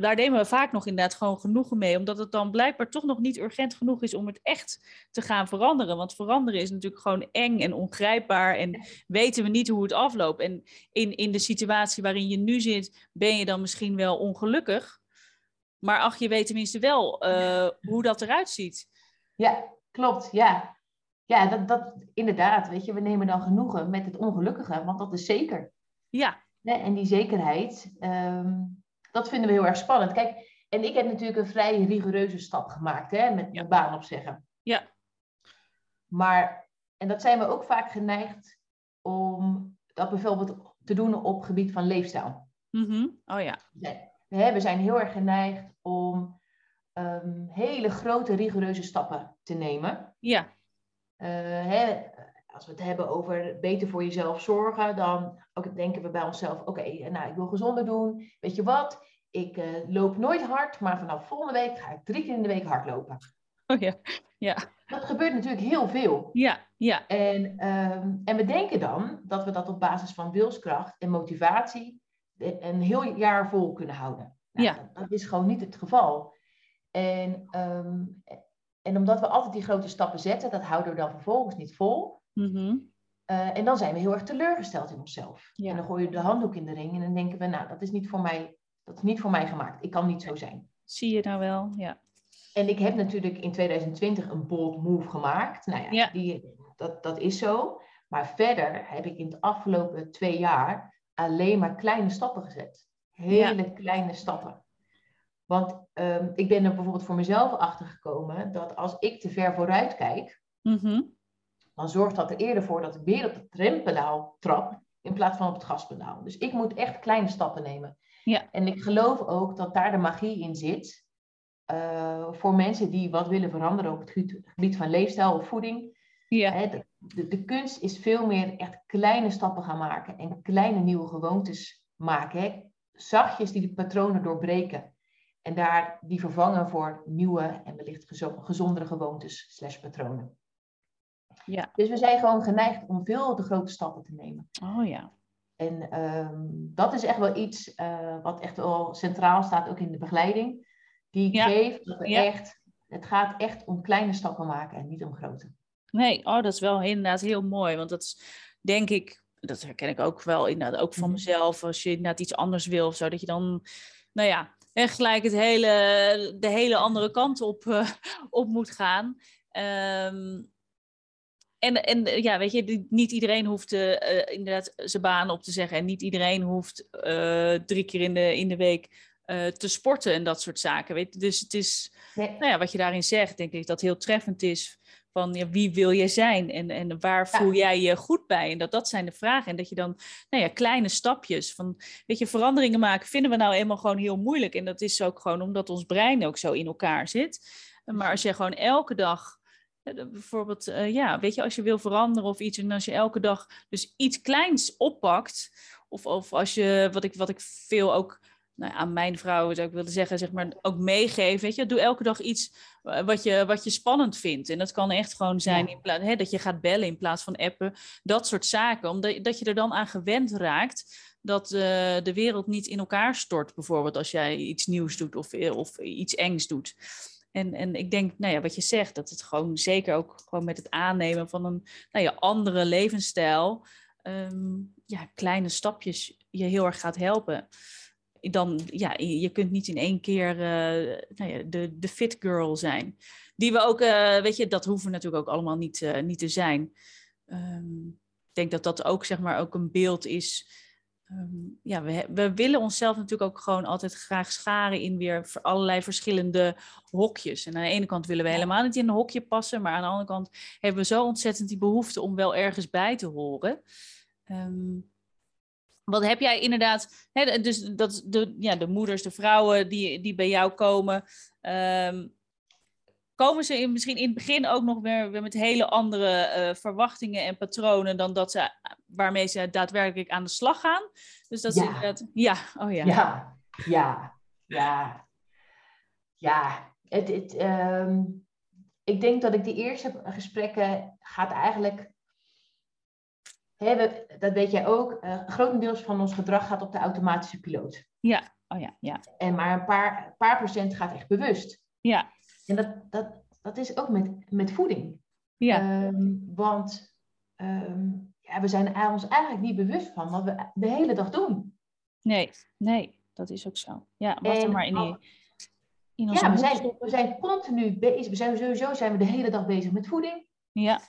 daar 0.00 0.14
nemen 0.14 0.38
we 0.38 0.44
vaak 0.44 0.72
nog 0.72 0.86
inderdaad 0.86 1.14
gewoon 1.14 1.38
genoegen 1.38 1.78
mee. 1.78 1.98
Omdat 1.98 2.18
het 2.18 2.32
dan 2.32 2.50
blijkbaar 2.50 2.90
toch 2.90 3.04
nog 3.04 3.18
niet 3.18 3.38
urgent 3.38 3.74
genoeg 3.74 4.02
is 4.02 4.14
om 4.14 4.26
het 4.26 4.40
echt 4.42 5.06
te 5.10 5.22
gaan 5.22 5.48
veranderen. 5.48 5.96
Want 5.96 6.14
veranderen 6.14 6.60
is 6.60 6.70
natuurlijk 6.70 7.02
gewoon 7.02 7.28
eng 7.32 7.60
en 7.60 7.72
ongrijpbaar. 7.72 8.56
En 8.56 8.86
weten 9.06 9.42
we 9.42 9.48
niet 9.48 9.68
hoe 9.68 9.82
het 9.82 9.92
afloopt. 9.92 10.40
En 10.40 10.62
in, 10.92 11.16
in 11.16 11.32
de 11.32 11.38
situatie 11.38 12.02
waarin 12.02 12.28
je 12.28 12.36
nu 12.36 12.60
zit, 12.60 13.08
ben 13.12 13.36
je 13.36 13.44
dan 13.44 13.60
misschien 13.60 13.96
wel 13.96 14.16
ongelukkig. 14.18 15.00
Maar 15.78 16.00
ach, 16.00 16.16
je 16.16 16.28
weet 16.28 16.46
tenminste 16.46 16.78
wel 16.78 17.20
eh, 17.20 17.68
hoe 17.80 18.02
dat 18.02 18.22
eruit 18.22 18.48
ziet. 18.48 18.88
Ja, 19.34 19.72
klopt. 19.90 20.28
Ja, 20.32 20.76
ja 21.24 21.46
dat, 21.46 21.68
dat, 21.68 21.94
inderdaad. 22.14 22.68
Weet 22.68 22.84
je, 22.84 22.92
we 22.92 23.00
nemen 23.00 23.26
dan 23.26 23.42
genoegen 23.42 23.90
met 23.90 24.04
het 24.04 24.16
ongelukkige, 24.16 24.84
want 24.84 24.98
dat 24.98 25.12
is 25.12 25.24
zeker. 25.24 25.72
Ja? 26.08 26.42
En 26.62 26.94
die 26.94 27.06
zekerheid, 27.06 27.92
ehm, 28.00 28.52
dat 29.14 29.28
vinden 29.28 29.48
we 29.48 29.54
heel 29.54 29.66
erg 29.66 29.76
spannend. 29.76 30.12
Kijk, 30.12 30.64
en 30.68 30.84
ik 30.84 30.94
heb 30.94 31.06
natuurlijk 31.06 31.38
een 31.38 31.46
vrij 31.46 31.84
rigoureuze 31.84 32.38
stap 32.38 32.68
gemaakt 32.68 33.10
hè, 33.10 33.30
met 33.30 33.52
mijn 33.52 33.68
baan 33.68 33.94
opzeggen. 33.94 34.46
Ja. 34.62 34.88
Maar, 36.06 36.68
en 36.96 37.08
dat 37.08 37.20
zijn 37.20 37.38
we 37.38 37.46
ook 37.46 37.64
vaak 37.64 37.90
geneigd 37.90 38.58
om 39.02 39.76
dat 39.92 40.10
bijvoorbeeld 40.10 40.74
te 40.84 40.94
doen 40.94 41.14
op 41.24 41.42
gebied 41.42 41.72
van 41.72 41.86
leefstijl. 41.86 42.48
Mhm. 42.70 43.06
oh 43.24 43.40
ja. 43.42 43.58
We 44.28 44.60
zijn 44.60 44.78
heel 44.78 45.00
erg 45.00 45.12
geneigd 45.12 45.64
om 45.82 46.40
ehm, 46.92 47.46
hele 47.48 47.90
grote 47.90 48.34
rigoureuze 48.34 48.82
stappen 48.82 49.36
te 49.42 49.54
nemen. 49.54 50.16
Ja, 50.18 50.52
Eh, 51.16 51.30
hè, 51.66 52.10
als 52.54 52.66
we 52.66 52.72
het 52.72 52.82
hebben 52.82 53.08
over 53.08 53.58
beter 53.60 53.88
voor 53.88 54.04
jezelf 54.04 54.40
zorgen, 54.40 54.96
dan 54.96 55.38
ook 55.54 55.76
denken 55.76 56.02
we 56.02 56.10
bij 56.10 56.22
onszelf: 56.22 56.62
oké, 56.64 57.10
nou, 57.10 57.28
ik 57.28 57.34
wil 57.34 57.46
gezonder 57.46 57.84
doen. 57.84 58.30
Weet 58.40 58.54
je 58.54 58.62
wat? 58.62 59.06
Ik 59.30 59.56
eh, 59.56 59.88
loop 59.88 60.16
nooit 60.16 60.42
hard, 60.42 60.80
maar 60.80 60.98
vanaf 60.98 61.26
volgende 61.26 61.52
week 61.52 61.78
ga 61.78 61.90
ik 61.92 62.04
drie 62.04 62.24
keer 62.24 62.34
in 62.34 62.42
de 62.42 62.48
week 62.48 62.64
hardlopen. 62.64 63.18
oh 63.66 63.78
ja. 63.80 63.94
Ja, 64.38 64.56
Dat 64.86 65.04
gebeurt 65.04 65.32
natuurlijk 65.34 65.62
heel 65.62 65.88
veel. 65.88 66.30
ja, 66.32 66.58
ja. 66.76 67.06
En, 67.06 67.58
ehm, 67.58 68.16
en 68.24 68.36
we 68.36 68.44
denken 68.44 68.80
dan 68.80 69.20
dat 69.22 69.44
we 69.44 69.50
dat 69.50 69.68
op 69.68 69.80
basis 69.80 70.12
van 70.12 70.30
wilskracht 70.30 70.94
en 70.98 71.10
motivatie 71.10 72.00
een 72.38 72.80
heel 72.80 73.02
jaar 73.16 73.48
vol 73.48 73.72
kunnen 73.72 73.94
houden. 73.94 74.36
Nou, 74.52 74.66
Ja. 74.68 74.74
dat, 74.74 74.94
dat 74.94 75.10
is 75.10 75.24
gewoon 75.24 75.46
niet 75.46 75.60
het 75.60 75.76
geval. 75.76 76.34
En, 76.90 77.46
ehm, 77.50 78.04
en 78.82 78.96
omdat 78.96 79.20
we 79.20 79.26
altijd 79.26 79.52
die 79.52 79.62
grote 79.62 79.88
stappen 79.88 80.18
zetten, 80.18 80.50
dat 80.50 80.62
houden 80.62 80.92
we 80.92 80.98
dan 81.00 81.10
vervolgens 81.10 81.56
niet 81.56 81.76
vol. 81.76 82.22
Mhm. 82.34 82.76
Eh, 83.24 83.56
en 83.58 83.64
dan 83.64 83.76
zijn 83.76 83.94
we 83.94 84.00
heel 84.00 84.12
erg 84.12 84.22
teleurgesteld 84.22 84.90
in 84.90 84.98
onszelf. 84.98 85.50
Ja. 85.52 85.70
En 85.70 85.76
dan 85.76 85.86
gooien 85.86 86.06
we 86.06 86.12
de 86.12 86.20
handdoek 86.22 86.54
in 86.54 86.64
de 86.64 86.74
ring 86.74 86.94
en 86.94 87.00
dan 87.00 87.14
denken 87.14 87.38
we, 87.38 87.46
nou, 87.46 87.68
dat 87.68 87.82
is 87.82 87.90
niet 87.90 88.08
voor 88.08 88.20
mij, 88.20 88.56
dat 88.84 88.96
is 88.96 89.02
niet 89.02 89.20
voor 89.20 89.30
mij 89.30 89.46
gemaakt. 89.46 89.84
Ik 89.84 89.90
kan 89.90 90.06
niet 90.06 90.22
zo 90.22 90.34
zijn. 90.34 90.68
Zie 90.84 91.14
je 91.14 91.20
nou 91.22 91.38
wel? 91.38 91.72
Ja. 91.76 92.00
En 92.54 92.68
ik 92.68 92.78
heb 92.78 92.94
natuurlijk 92.94 93.38
in 93.38 93.52
2020 93.52 94.30
een 94.30 94.46
bold 94.46 94.82
move 94.82 95.08
gemaakt. 95.08 95.66
Nou 95.66 95.82
ja, 95.82 95.90
Ja. 95.90 96.10
Die, 96.12 96.54
dat, 96.76 97.02
dat 97.02 97.18
is 97.18 97.38
zo. 97.38 97.80
Maar 98.08 98.26
verder 98.36 98.90
heb 98.90 99.06
ik 99.06 99.18
in 99.18 99.26
het 99.26 99.40
afgelopen 99.40 100.10
twee 100.10 100.38
jaar 100.38 101.00
alleen 101.14 101.58
maar 101.58 101.74
kleine 101.74 102.10
stappen 102.10 102.42
gezet. 102.42 102.86
Hele 103.10 103.72
kleine 103.72 104.14
stappen. 104.14 104.64
Want 105.44 105.76
ehm, 105.92 106.30
ik 106.34 106.48
ben 106.48 106.64
er 106.64 106.74
bijvoorbeeld 106.74 107.04
voor 107.04 107.14
mezelf 107.14 107.52
achter 107.52 107.86
gekomen 107.86 108.52
dat 108.52 108.76
als 108.76 108.96
ik 108.98 109.20
te 109.20 109.30
ver 109.30 109.54
vooruit 109.54 109.94
kijk, 109.94 110.42
Mhm. 110.62 111.02
Dan 111.74 111.88
zorgt 111.88 112.16
dat 112.16 112.30
er 112.30 112.36
eerder 112.36 112.62
voor 112.62 112.82
dat 112.82 112.94
ik 112.94 113.02
weer 113.04 113.24
op 113.26 113.34
het 113.34 113.46
rempedaal 113.50 114.36
trap 114.38 114.80
in 115.02 115.12
plaats 115.12 115.36
van 115.36 115.48
op 115.48 115.54
het 115.54 115.64
gaspedaal. 115.64 116.22
Dus 116.22 116.38
ik 116.38 116.52
moet 116.52 116.74
echt 116.74 116.98
kleine 116.98 117.28
stappen 117.28 117.62
nemen. 117.62 117.98
Ja. 118.24 118.50
En 118.50 118.66
ik 118.66 118.82
geloof 118.82 119.20
ook 119.20 119.56
dat 119.56 119.74
daar 119.74 119.90
de 119.90 119.96
magie 119.96 120.40
in 120.40 120.54
zit. 120.54 121.02
eh, 121.64 122.32
voor 122.32 122.54
mensen 122.54 122.90
die 122.90 123.10
wat 123.10 123.28
willen 123.28 123.50
veranderen 123.50 123.92
op 123.92 124.00
het 124.00 124.10
gebied- 124.10 124.76
van 124.76 124.90
leefstijl 124.90 125.32
of 125.34 125.48
voeding. 125.48 125.98
Ja. 126.28 126.52
Hè, 126.52 126.68
de, 126.68 126.86
de, 126.98 127.28
de 127.28 127.44
kunst 127.44 127.82
is 127.82 127.98
veel 127.98 128.26
meer 128.26 128.56
echt 128.56 128.82
kleine 128.86 129.30
stappen 129.30 129.62
gaan 129.62 129.78
maken 129.78 130.16
en 130.16 130.42
kleine 130.42 130.80
nieuwe 130.80 131.08
gewoontes 131.08 131.84
maken. 131.96 132.40
Hè. 132.40 132.60
Zachtjes 132.92 133.52
die 133.52 133.60
de 133.60 133.72
patronen 133.74 134.22
doorbreken. 134.22 134.94
En 135.42 135.54
daar 135.54 135.98
die 136.00 136.20
vervangen 136.20 136.68
voor 136.68 137.02
nieuwe 137.06 137.42
en 137.64 137.76
wellicht 137.76 138.04
gezo- 138.08 138.38
gezondere 138.40 138.86
gewoontes 138.86 139.46
slash 139.56 139.78
patronen. 139.78 140.38
Ja. 141.46 141.70
Dus 141.74 141.88
we 141.88 141.96
zijn 141.96 142.18
gewoon 142.18 142.42
geneigd 142.42 142.82
om 142.86 143.04
veel 143.04 143.34
te 143.34 143.42
grote 143.42 143.72
stappen 143.72 144.02
te 144.04 144.12
nemen. 144.14 144.48
Oh 144.62 144.86
ja. 144.88 145.12
En 145.56 145.90
ehm, 145.90 146.36
dat 146.50 146.92
is 146.92 147.04
echt 147.04 147.18
wel 147.18 147.36
iets 147.36 147.74
eh, 147.74 148.22
wat 148.22 148.40
echt 148.40 148.56
wel 148.56 148.94
centraal 148.94 149.42
staat, 149.42 149.68
ook 149.68 149.78
in 149.80 149.92
de 149.92 149.98
begeleiding. 149.98 150.66
Die 151.10 151.26
ik 151.28 151.34
Ja. 151.34 151.44
geef, 151.46 151.78
dat 151.82 151.98
we 151.98 152.08
Ja. 152.08 152.24
echt, 152.24 152.60
het 152.86 153.06
gaat 153.06 153.40
echt 153.40 153.64
om 153.64 153.82
kleine 153.82 154.12
stappen 154.12 154.46
maken 154.46 154.78
en 154.78 154.86
niet 154.88 155.04
om 155.04 155.14
grote. 155.14 155.50
Nee, 155.90 156.18
oh, 156.26 156.42
dat 156.42 156.52
is 156.52 156.60
wel 156.60 156.82
inderdaad 156.82 157.20
heel 157.20 157.42
mooi. 157.42 157.76
Want 157.76 157.90
dat 157.90 158.02
is, 158.02 158.22
denk 158.60 158.90
ik, 158.90 159.22
dat 159.40 159.62
herken 159.62 159.88
ik 159.88 160.00
ook 160.00 160.22
wel 160.22 160.46
inderdaad 160.46 160.80
ook 160.80 160.94
van 160.94 161.02
Mhm. 161.02 161.12
mezelf. 161.12 161.64
Als 161.64 161.82
je 161.82 161.88
inderdaad 161.90 162.20
iets 162.20 162.34
anders 162.36 162.66
wil 162.66 162.86
of 162.86 162.96
zo, 162.96 163.08
dat 163.08 163.20
je 163.20 163.26
dan, 163.26 163.66
nou 164.12 164.28
ja, 164.28 164.54
echt 164.72 164.94
gelijk 164.94 165.22
het 165.22 165.32
hele, 165.32 166.36
de 166.38 166.48
hele 166.48 166.76
andere 166.76 167.10
kant 167.10 167.40
op, 167.40 167.64
uh, 167.64 167.90
op 168.30 168.48
moet 168.48 168.70
gaan. 168.70 169.16
Um, 170.12 170.52
en, 171.64 171.82
en 171.82 172.22
ja, 172.22 172.38
weet 172.38 172.52
je, 172.52 172.86
niet 172.90 173.12
iedereen 173.12 173.46
hoeft 173.46 173.72
uh, 173.72 173.90
inderdaad 174.26 174.72
zijn 174.76 175.02
baan 175.02 175.30
op 175.30 175.42
te 175.42 175.50
zeggen. 175.50 175.76
En 175.76 175.84
niet 175.84 176.02
iedereen 176.02 176.42
hoeft 176.42 176.88
uh, 176.92 177.54
drie 177.54 177.84
keer 177.84 178.00
in 178.00 178.14
de, 178.14 178.36
in 178.36 178.48
de 178.48 178.56
week 178.56 178.88
uh, 179.26 179.46
te 179.46 179.68
sporten 179.68 180.12
en 180.12 180.24
dat 180.24 180.42
soort 180.42 180.58
zaken. 180.58 180.94
Weet 180.94 181.14
je? 181.14 181.20
Dus 181.20 181.40
het 181.40 181.54
is, 181.54 181.92
nee. 182.14 182.28
nou 182.28 182.46
ja, 182.46 182.58
wat 182.58 182.72
je 182.72 182.78
daarin 182.78 183.02
zegt, 183.02 183.36
denk 183.36 183.52
ik 183.52 183.66
dat 183.66 183.80
heel 183.80 183.96
treffend 183.96 184.42
is. 184.42 184.78
Van 185.12 185.34
ja, 185.34 185.48
wie 185.48 185.72
wil 185.72 185.90
je 185.90 186.08
zijn 186.08 186.50
en, 186.50 186.70
en 186.70 187.00
waar 187.00 187.28
ja. 187.32 187.38
voel 187.38 187.52
jij 187.52 187.80
je 187.80 187.96
goed 187.96 188.26
bij? 188.26 188.50
En 188.50 188.58
dat, 188.58 188.70
dat 188.70 188.88
zijn 188.88 189.04
de 189.04 189.12
vragen. 189.12 189.50
En 189.50 189.56
dat 189.56 189.68
je 189.68 189.74
dan, 189.74 189.98
nou 190.30 190.42
ja, 190.42 190.48
kleine 190.48 190.88
stapjes 190.88 191.54
van, 191.54 191.80
weet 192.06 192.18
je, 192.18 192.26
veranderingen 192.26 192.80
maken 192.80 193.08
vinden 193.08 193.30
we 193.30 193.36
nou 193.36 193.54
eenmaal 193.54 193.76
gewoon 193.76 193.98
heel 193.98 194.16
moeilijk. 194.16 194.54
En 194.54 194.64
dat 194.64 194.80
is 194.80 195.02
ook 195.02 195.20
gewoon 195.20 195.40
omdat 195.40 195.70
ons 195.70 195.84
brein 195.84 196.26
ook 196.26 196.38
zo 196.38 196.52
in 196.52 196.66
elkaar 196.66 197.08
zit. 197.08 197.48
Maar 197.84 198.10
als 198.10 198.22
je 198.22 198.34
gewoon 198.34 198.52
elke 198.52 198.94
dag 198.94 199.38
bijvoorbeeld, 199.92 200.68
uh, 200.68 200.92
ja, 200.92 201.20
weet 201.20 201.34
je, 201.34 201.42
als 201.42 201.54
je 201.54 201.62
wil 201.62 201.78
veranderen 201.78 202.28
of 202.28 202.40
iets 202.40 202.58
en 202.58 202.70
als 202.70 202.84
je 202.84 202.92
elke 202.92 203.20
dag 203.20 203.46
dus 203.68 203.94
iets 203.96 204.20
kleins 204.20 204.76
oppakt, 204.76 205.50
of, 205.88 206.06
of 206.06 206.32
als 206.32 206.54
je, 206.54 206.88
wat 206.92 207.04
ik, 207.04 207.14
wat 207.14 207.28
ik 207.28 207.40
veel 207.40 207.94
ook 207.94 208.20
nou, 208.54 208.72
aan 208.72 208.92
mijn 208.92 209.18
vrouwen 209.18 209.56
zou 209.56 209.68
ik 209.68 209.74
willen 209.74 209.92
zeggen, 209.92 210.18
zeg 210.18 210.32
maar, 210.32 210.56
ook 210.62 210.78
meegeven, 210.78 211.40
weet 211.40 211.54
je, 211.54 211.66
doe 211.66 211.80
elke 211.80 212.02
dag 212.02 212.20
iets 212.20 212.54
wat 212.82 213.22
je, 213.22 213.44
wat 213.46 213.64
je 213.64 213.70
spannend 213.70 214.16
vindt. 214.16 214.48
En 214.48 214.58
dat 214.58 214.72
kan 214.72 214.90
echt 214.90 215.14
gewoon 215.14 215.40
zijn 215.40 215.68
in 215.68 215.80
plaats, 215.80 216.04
hè, 216.04 216.16
dat 216.16 216.30
je 216.30 216.38
gaat 216.38 216.60
bellen 216.60 216.86
in 216.86 216.98
plaats 216.98 217.22
van 217.22 217.36
appen, 217.36 217.74
dat 218.02 218.26
soort 218.26 218.46
zaken, 218.46 218.90
omdat 218.90 219.24
dat 219.24 219.38
je 219.38 219.44
er 219.44 219.54
dan 219.54 219.72
aan 219.72 219.86
gewend 219.86 220.32
raakt 220.32 221.12
dat 221.20 221.52
uh, 221.52 221.60
de 222.02 222.12
wereld 222.14 222.46
niet 222.46 222.66
in 222.66 222.78
elkaar 222.78 223.14
stort, 223.14 223.54
bijvoorbeeld 223.54 223.96
als 223.96 224.10
jij 224.10 224.36
iets 224.36 224.66
nieuws 224.66 224.96
doet 224.96 225.16
of, 225.16 225.32
of 225.34 225.78
iets 225.78 226.14
engs 226.14 226.46
doet. 226.46 226.74
En, 227.34 227.54
en 227.54 227.74
ik 227.74 227.90
denk, 227.90 228.18
nou 228.18 228.32
ja, 228.32 228.40
wat 228.40 228.54
je 228.54 228.60
zegt, 228.60 228.94
dat 228.94 229.10
het 229.10 229.22
gewoon 229.22 229.56
zeker 229.56 229.94
ook 229.94 230.22
gewoon 230.28 230.44
met 230.44 230.56
het 230.56 230.70
aannemen 230.70 231.28
van 231.28 231.44
een 231.44 231.66
nou 231.92 232.04
ja, 232.04 232.14
andere 232.18 232.64
levensstijl, 232.64 233.66
um, 234.02 234.74
ja, 234.86 235.10
kleine 235.14 235.48
stapjes 235.48 236.26
je 236.30 236.44
heel 236.44 236.64
erg 236.64 236.80
gaat 236.80 236.96
helpen. 236.96 237.48
Dan, 238.20 238.60
ja, 238.66 238.94
je 238.98 239.28
kunt 239.28 239.50
niet 239.50 239.68
in 239.68 239.76
één 239.76 240.00
keer 240.00 240.30
uh, 240.30 240.98
nou 241.14 241.30
ja, 241.30 241.42
de, 241.42 241.78
de 241.78 241.88
fit 241.88 242.16
girl 242.18 242.56
zijn. 242.56 242.96
Die 243.36 243.52
we 243.52 243.60
ook, 243.60 243.80
uh, 243.80 244.20
weet 244.20 244.36
je, 244.36 244.46
dat 244.46 244.64
hoeven 244.64 244.90
natuurlijk 244.90 245.28
ook 245.28 245.34
allemaal 245.34 245.56
niet, 245.56 245.80
uh, 245.80 246.00
niet 246.00 246.18
te 246.18 246.28
zijn. 246.28 246.72
Um, 247.26 248.00
ik 248.28 248.34
denk 248.34 248.50
dat 248.50 248.62
dat 248.62 248.84
ook, 248.84 249.04
zeg 249.04 249.18
maar, 249.18 249.38
ook 249.38 249.54
een 249.54 249.70
beeld 249.70 250.06
is 250.06 250.48
Um, 251.18 251.58
ja, 251.62 251.82
we, 251.82 252.06
we, 252.14 252.34
willen 252.34 252.60
onszelf 252.60 252.96
natuurlijk 252.96 253.30
ook 253.30 253.40
gewoon 253.40 253.64
altijd 253.64 253.94
graag 253.94 254.32
scharen 254.32 254.80
in 254.80 254.96
weer 254.96 255.30
allerlei 255.42 255.82
verschillende 255.82 256.56
hokjes. 256.90 257.46
En 257.46 257.56
aan 257.56 257.62
de 257.62 257.68
ene 257.68 257.86
kant 257.86 258.06
willen 258.06 258.24
we 258.24 258.30
helemaal 258.30 258.62
niet 258.62 258.76
in 258.76 258.88
een 258.88 258.94
hokje 258.94 259.20
passen, 259.20 259.62
maar 259.62 259.72
aan 259.72 259.82
de 259.82 259.88
andere 259.88 260.06
kant 260.06 260.30
hebben 260.60 260.80
we 260.80 260.86
zo 260.86 261.04
ontzettend 261.04 261.48
die 261.48 261.58
behoefte 261.58 262.00
om 262.00 262.14
wel 262.14 262.34
ergens 262.36 262.70
bij 262.70 262.96
te 262.96 263.06
horen. 263.06 263.62
Um, 264.26 264.92
wat 265.84 266.04
heb 266.04 266.20
jij 266.20 266.40
inderdaad, 266.40 267.08
hè, 267.12 267.40
dus 267.40 267.60
dat 267.60 268.02
de, 268.06 268.34
ja, 268.38 268.56
de 268.56 268.66
moeders, 268.66 269.02
de 269.02 269.10
vrouwen 269.10 269.68
die, 269.68 270.00
die 270.00 270.14
bij 270.14 270.28
jou 270.28 270.52
komen, 270.52 271.04
um, 271.42 272.14
komen 273.14 273.44
ze 273.44 273.60
in, 273.60 273.72
misschien 273.72 273.96
in 273.96 274.04
het 274.04 274.14
begin 274.14 274.46
ook 274.46 274.62
nog 274.62 274.80
weer, 274.80 275.10
weer 275.10 275.22
met 275.22 275.34
hele 275.34 275.68
andere 275.68 276.34
uh, 276.36 276.54
verwachtingen 276.54 277.24
en 277.24 277.36
patronen 277.36 277.96
dan 277.96 278.12
dat 278.12 278.30
ze, 278.30 278.50
waarmee 278.86 279.26
ze 279.26 279.50
daadwerkelijk 279.50 280.10
aan 280.10 280.24
de 280.24 280.30
slag 280.30 280.60
gaan. 280.60 280.82
Dus 281.28 281.40
dat 281.40 281.54
ja. 281.54 281.60
is 281.62 281.66
inderdaad, 281.66 282.06
ja, 282.12 282.36
oh 282.58 282.72
ja. 282.72 282.84
Ja, 282.84 283.36
ja, 283.66 284.14
ja. 284.46 285.06
Ja, 286.16 286.72
het, 286.88 287.08
het, 287.08 287.42
um, 287.42 288.26
ik 288.84 289.00
denk 289.00 289.22
dat 289.22 289.34
ik 289.34 289.44
die 289.44 289.54
eerste 289.54 290.00
gesprekken 290.04 290.96
gaat 291.00 291.32
eigenlijk, 291.32 291.90
hè, 293.56 293.76
dat 294.18 294.32
weet 294.32 294.50
jij 294.50 294.66
ook, 294.66 295.04
uh, 295.04 295.28
grotendeels 295.28 295.80
van 295.80 296.00
ons 296.00 296.14
gedrag 296.14 296.46
gaat 296.46 296.62
op 296.62 296.72
de 296.72 296.78
automatische 296.78 297.40
piloot. 297.40 297.84
Ja, 298.00 298.34
oh 298.48 298.60
ja, 298.60 298.76
ja. 298.80 299.00
En 299.18 299.34
maar 299.34 299.52
een 299.52 299.64
paar, 299.64 300.14
paar 300.18 300.36
procent 300.36 300.74
gaat 300.74 300.94
echt 300.94 301.08
bewust. 301.08 301.62
Ja. 301.80 302.12
En 302.46 302.56
dat, 302.56 302.90
dat, 302.90 303.22
dat 303.42 303.56
is 303.56 303.76
ook 303.76 303.88
met, 303.88 304.30
met 304.30 304.52
voeding. 304.52 305.00
Ja. 305.36 305.86
Um, 305.86 306.32
want 306.34 306.96
um, 307.36 308.14
ja, 308.20 308.40
we 308.40 308.48
zijn 308.48 308.74
er 308.74 308.90
ons 308.90 309.08
eigenlijk 309.08 309.42
niet 309.42 309.56
bewust 309.56 309.92
van 309.92 310.10
wat 310.10 310.24
we 310.24 310.50
de 310.54 310.68
hele 310.68 310.94
dag 310.94 311.10
doen. 311.10 311.58
Nee, 312.02 312.30
nee, 312.56 312.94
dat 313.12 313.30
is 313.30 313.46
ook 313.46 313.56
zo. 313.56 313.86
Ja, 313.96 314.18
wat 314.22 314.42
er 314.42 314.50
maar 314.50 314.66
in 314.66 314.74
die... 314.74 314.96
In 315.96 316.08
ja, 316.08 316.30
we 316.30 316.38
zijn, 316.38 316.74
we 316.78 316.88
zijn 316.88 317.18
continu 317.18 317.78
bezig. 317.78 318.08
We 318.08 318.16
zijn 318.16 318.36
sowieso 318.36 318.74
zijn 318.74 318.92
we 318.92 318.98
de 318.98 319.04
hele 319.04 319.30
dag 319.30 319.46
bezig 319.46 319.72
met 319.72 319.86
voeding. 319.86 320.26
Ja. 320.52 320.80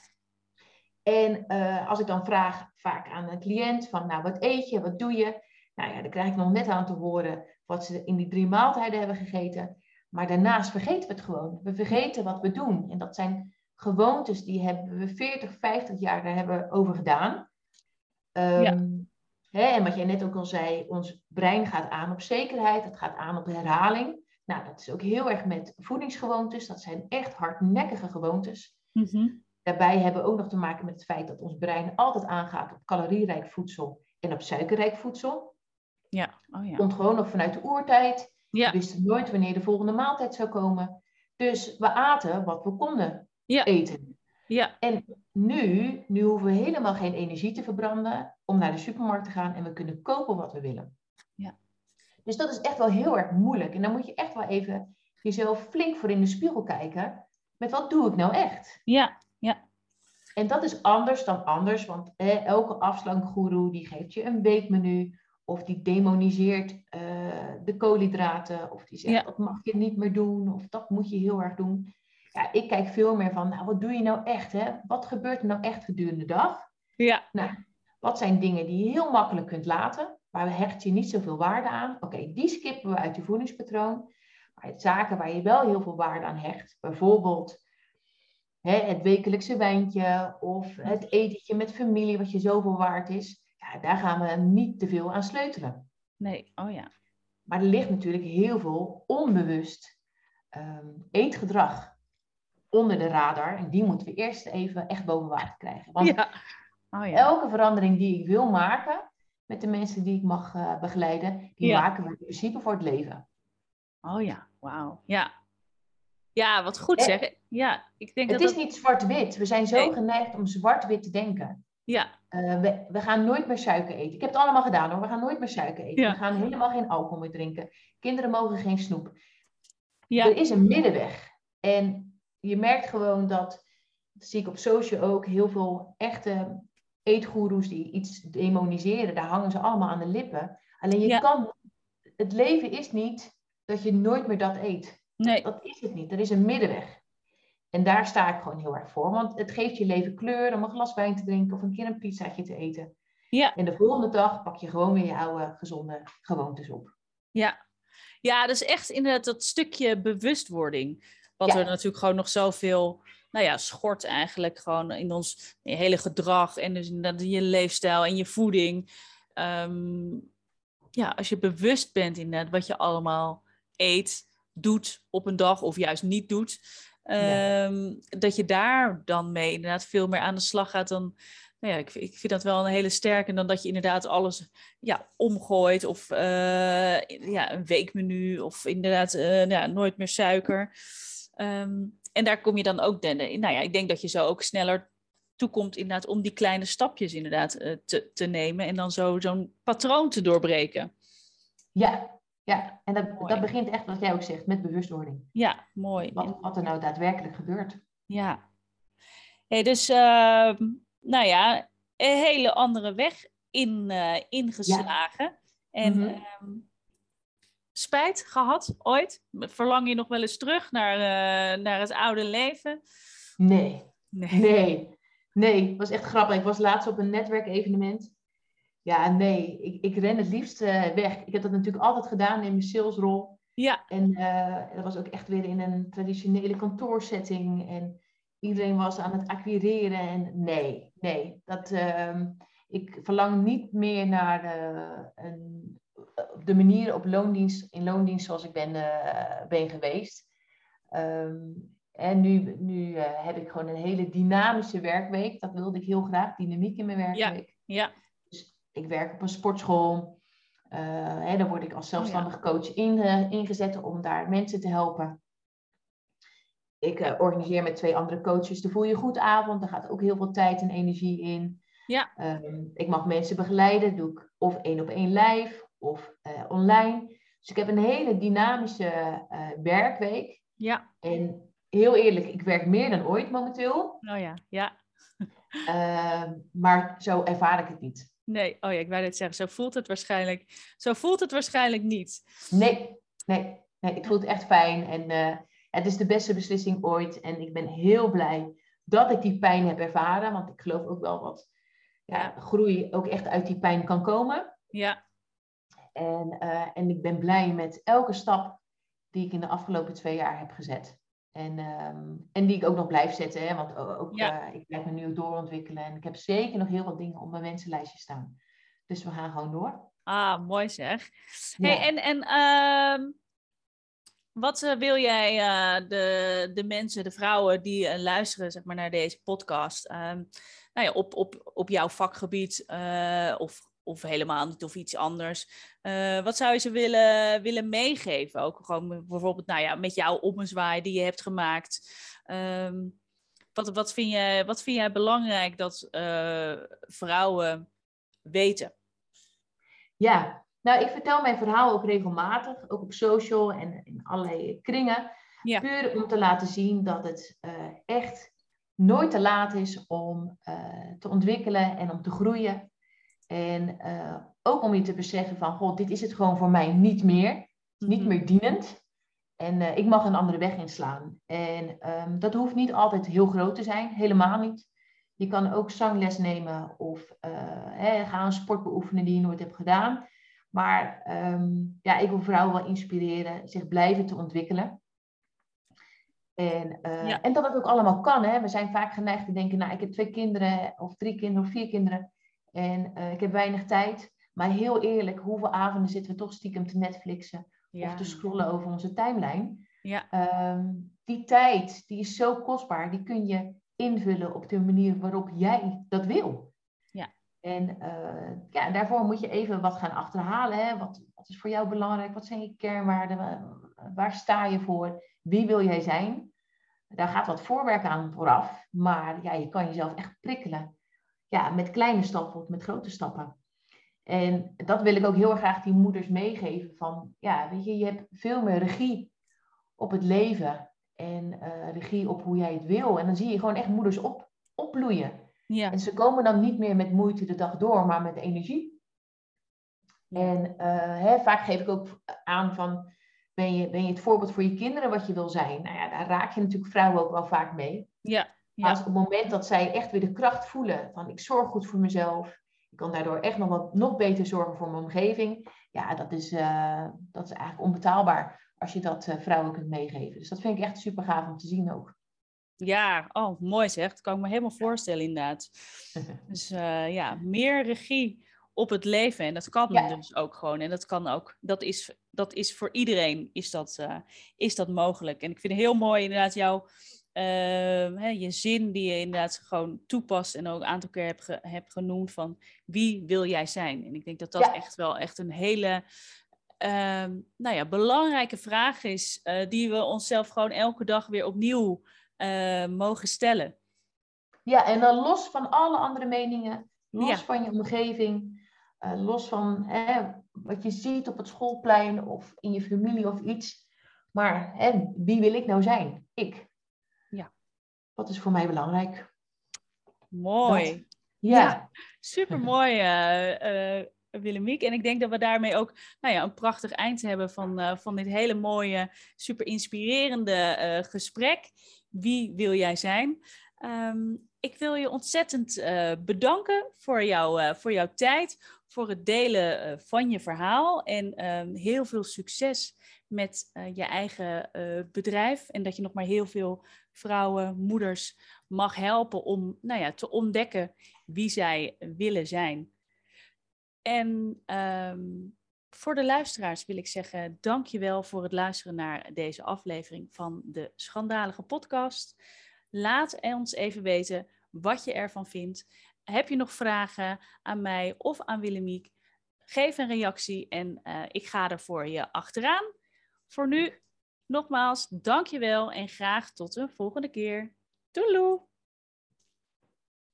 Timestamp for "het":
11.14-11.24, 22.84-22.98, 30.94-31.06, 84.66-84.82, 88.78-89.02, 90.76-91.12, 112.72-112.82, 118.30-118.40, 124.30-124.40, 142.16-142.32, 145.82-145.94, 149.38-149.52, 221.80-221.92, 225.70-225.78, 230.18-230.28, 239.20-239.28, 287.68-287.82, 289.74-289.88, 291.20-291.32, 293.94-294.08, 295.70-295.86, 357.04-357.38, 366.02-366.14, 387.48-387.56, 429.92-430.04, 432.54-432.66, 443.90-444.00, 448.86-448.94, 468.70-468.84, 475.54-475.62, 501.18-501.28, 528.90-529.06, 548.24-548.32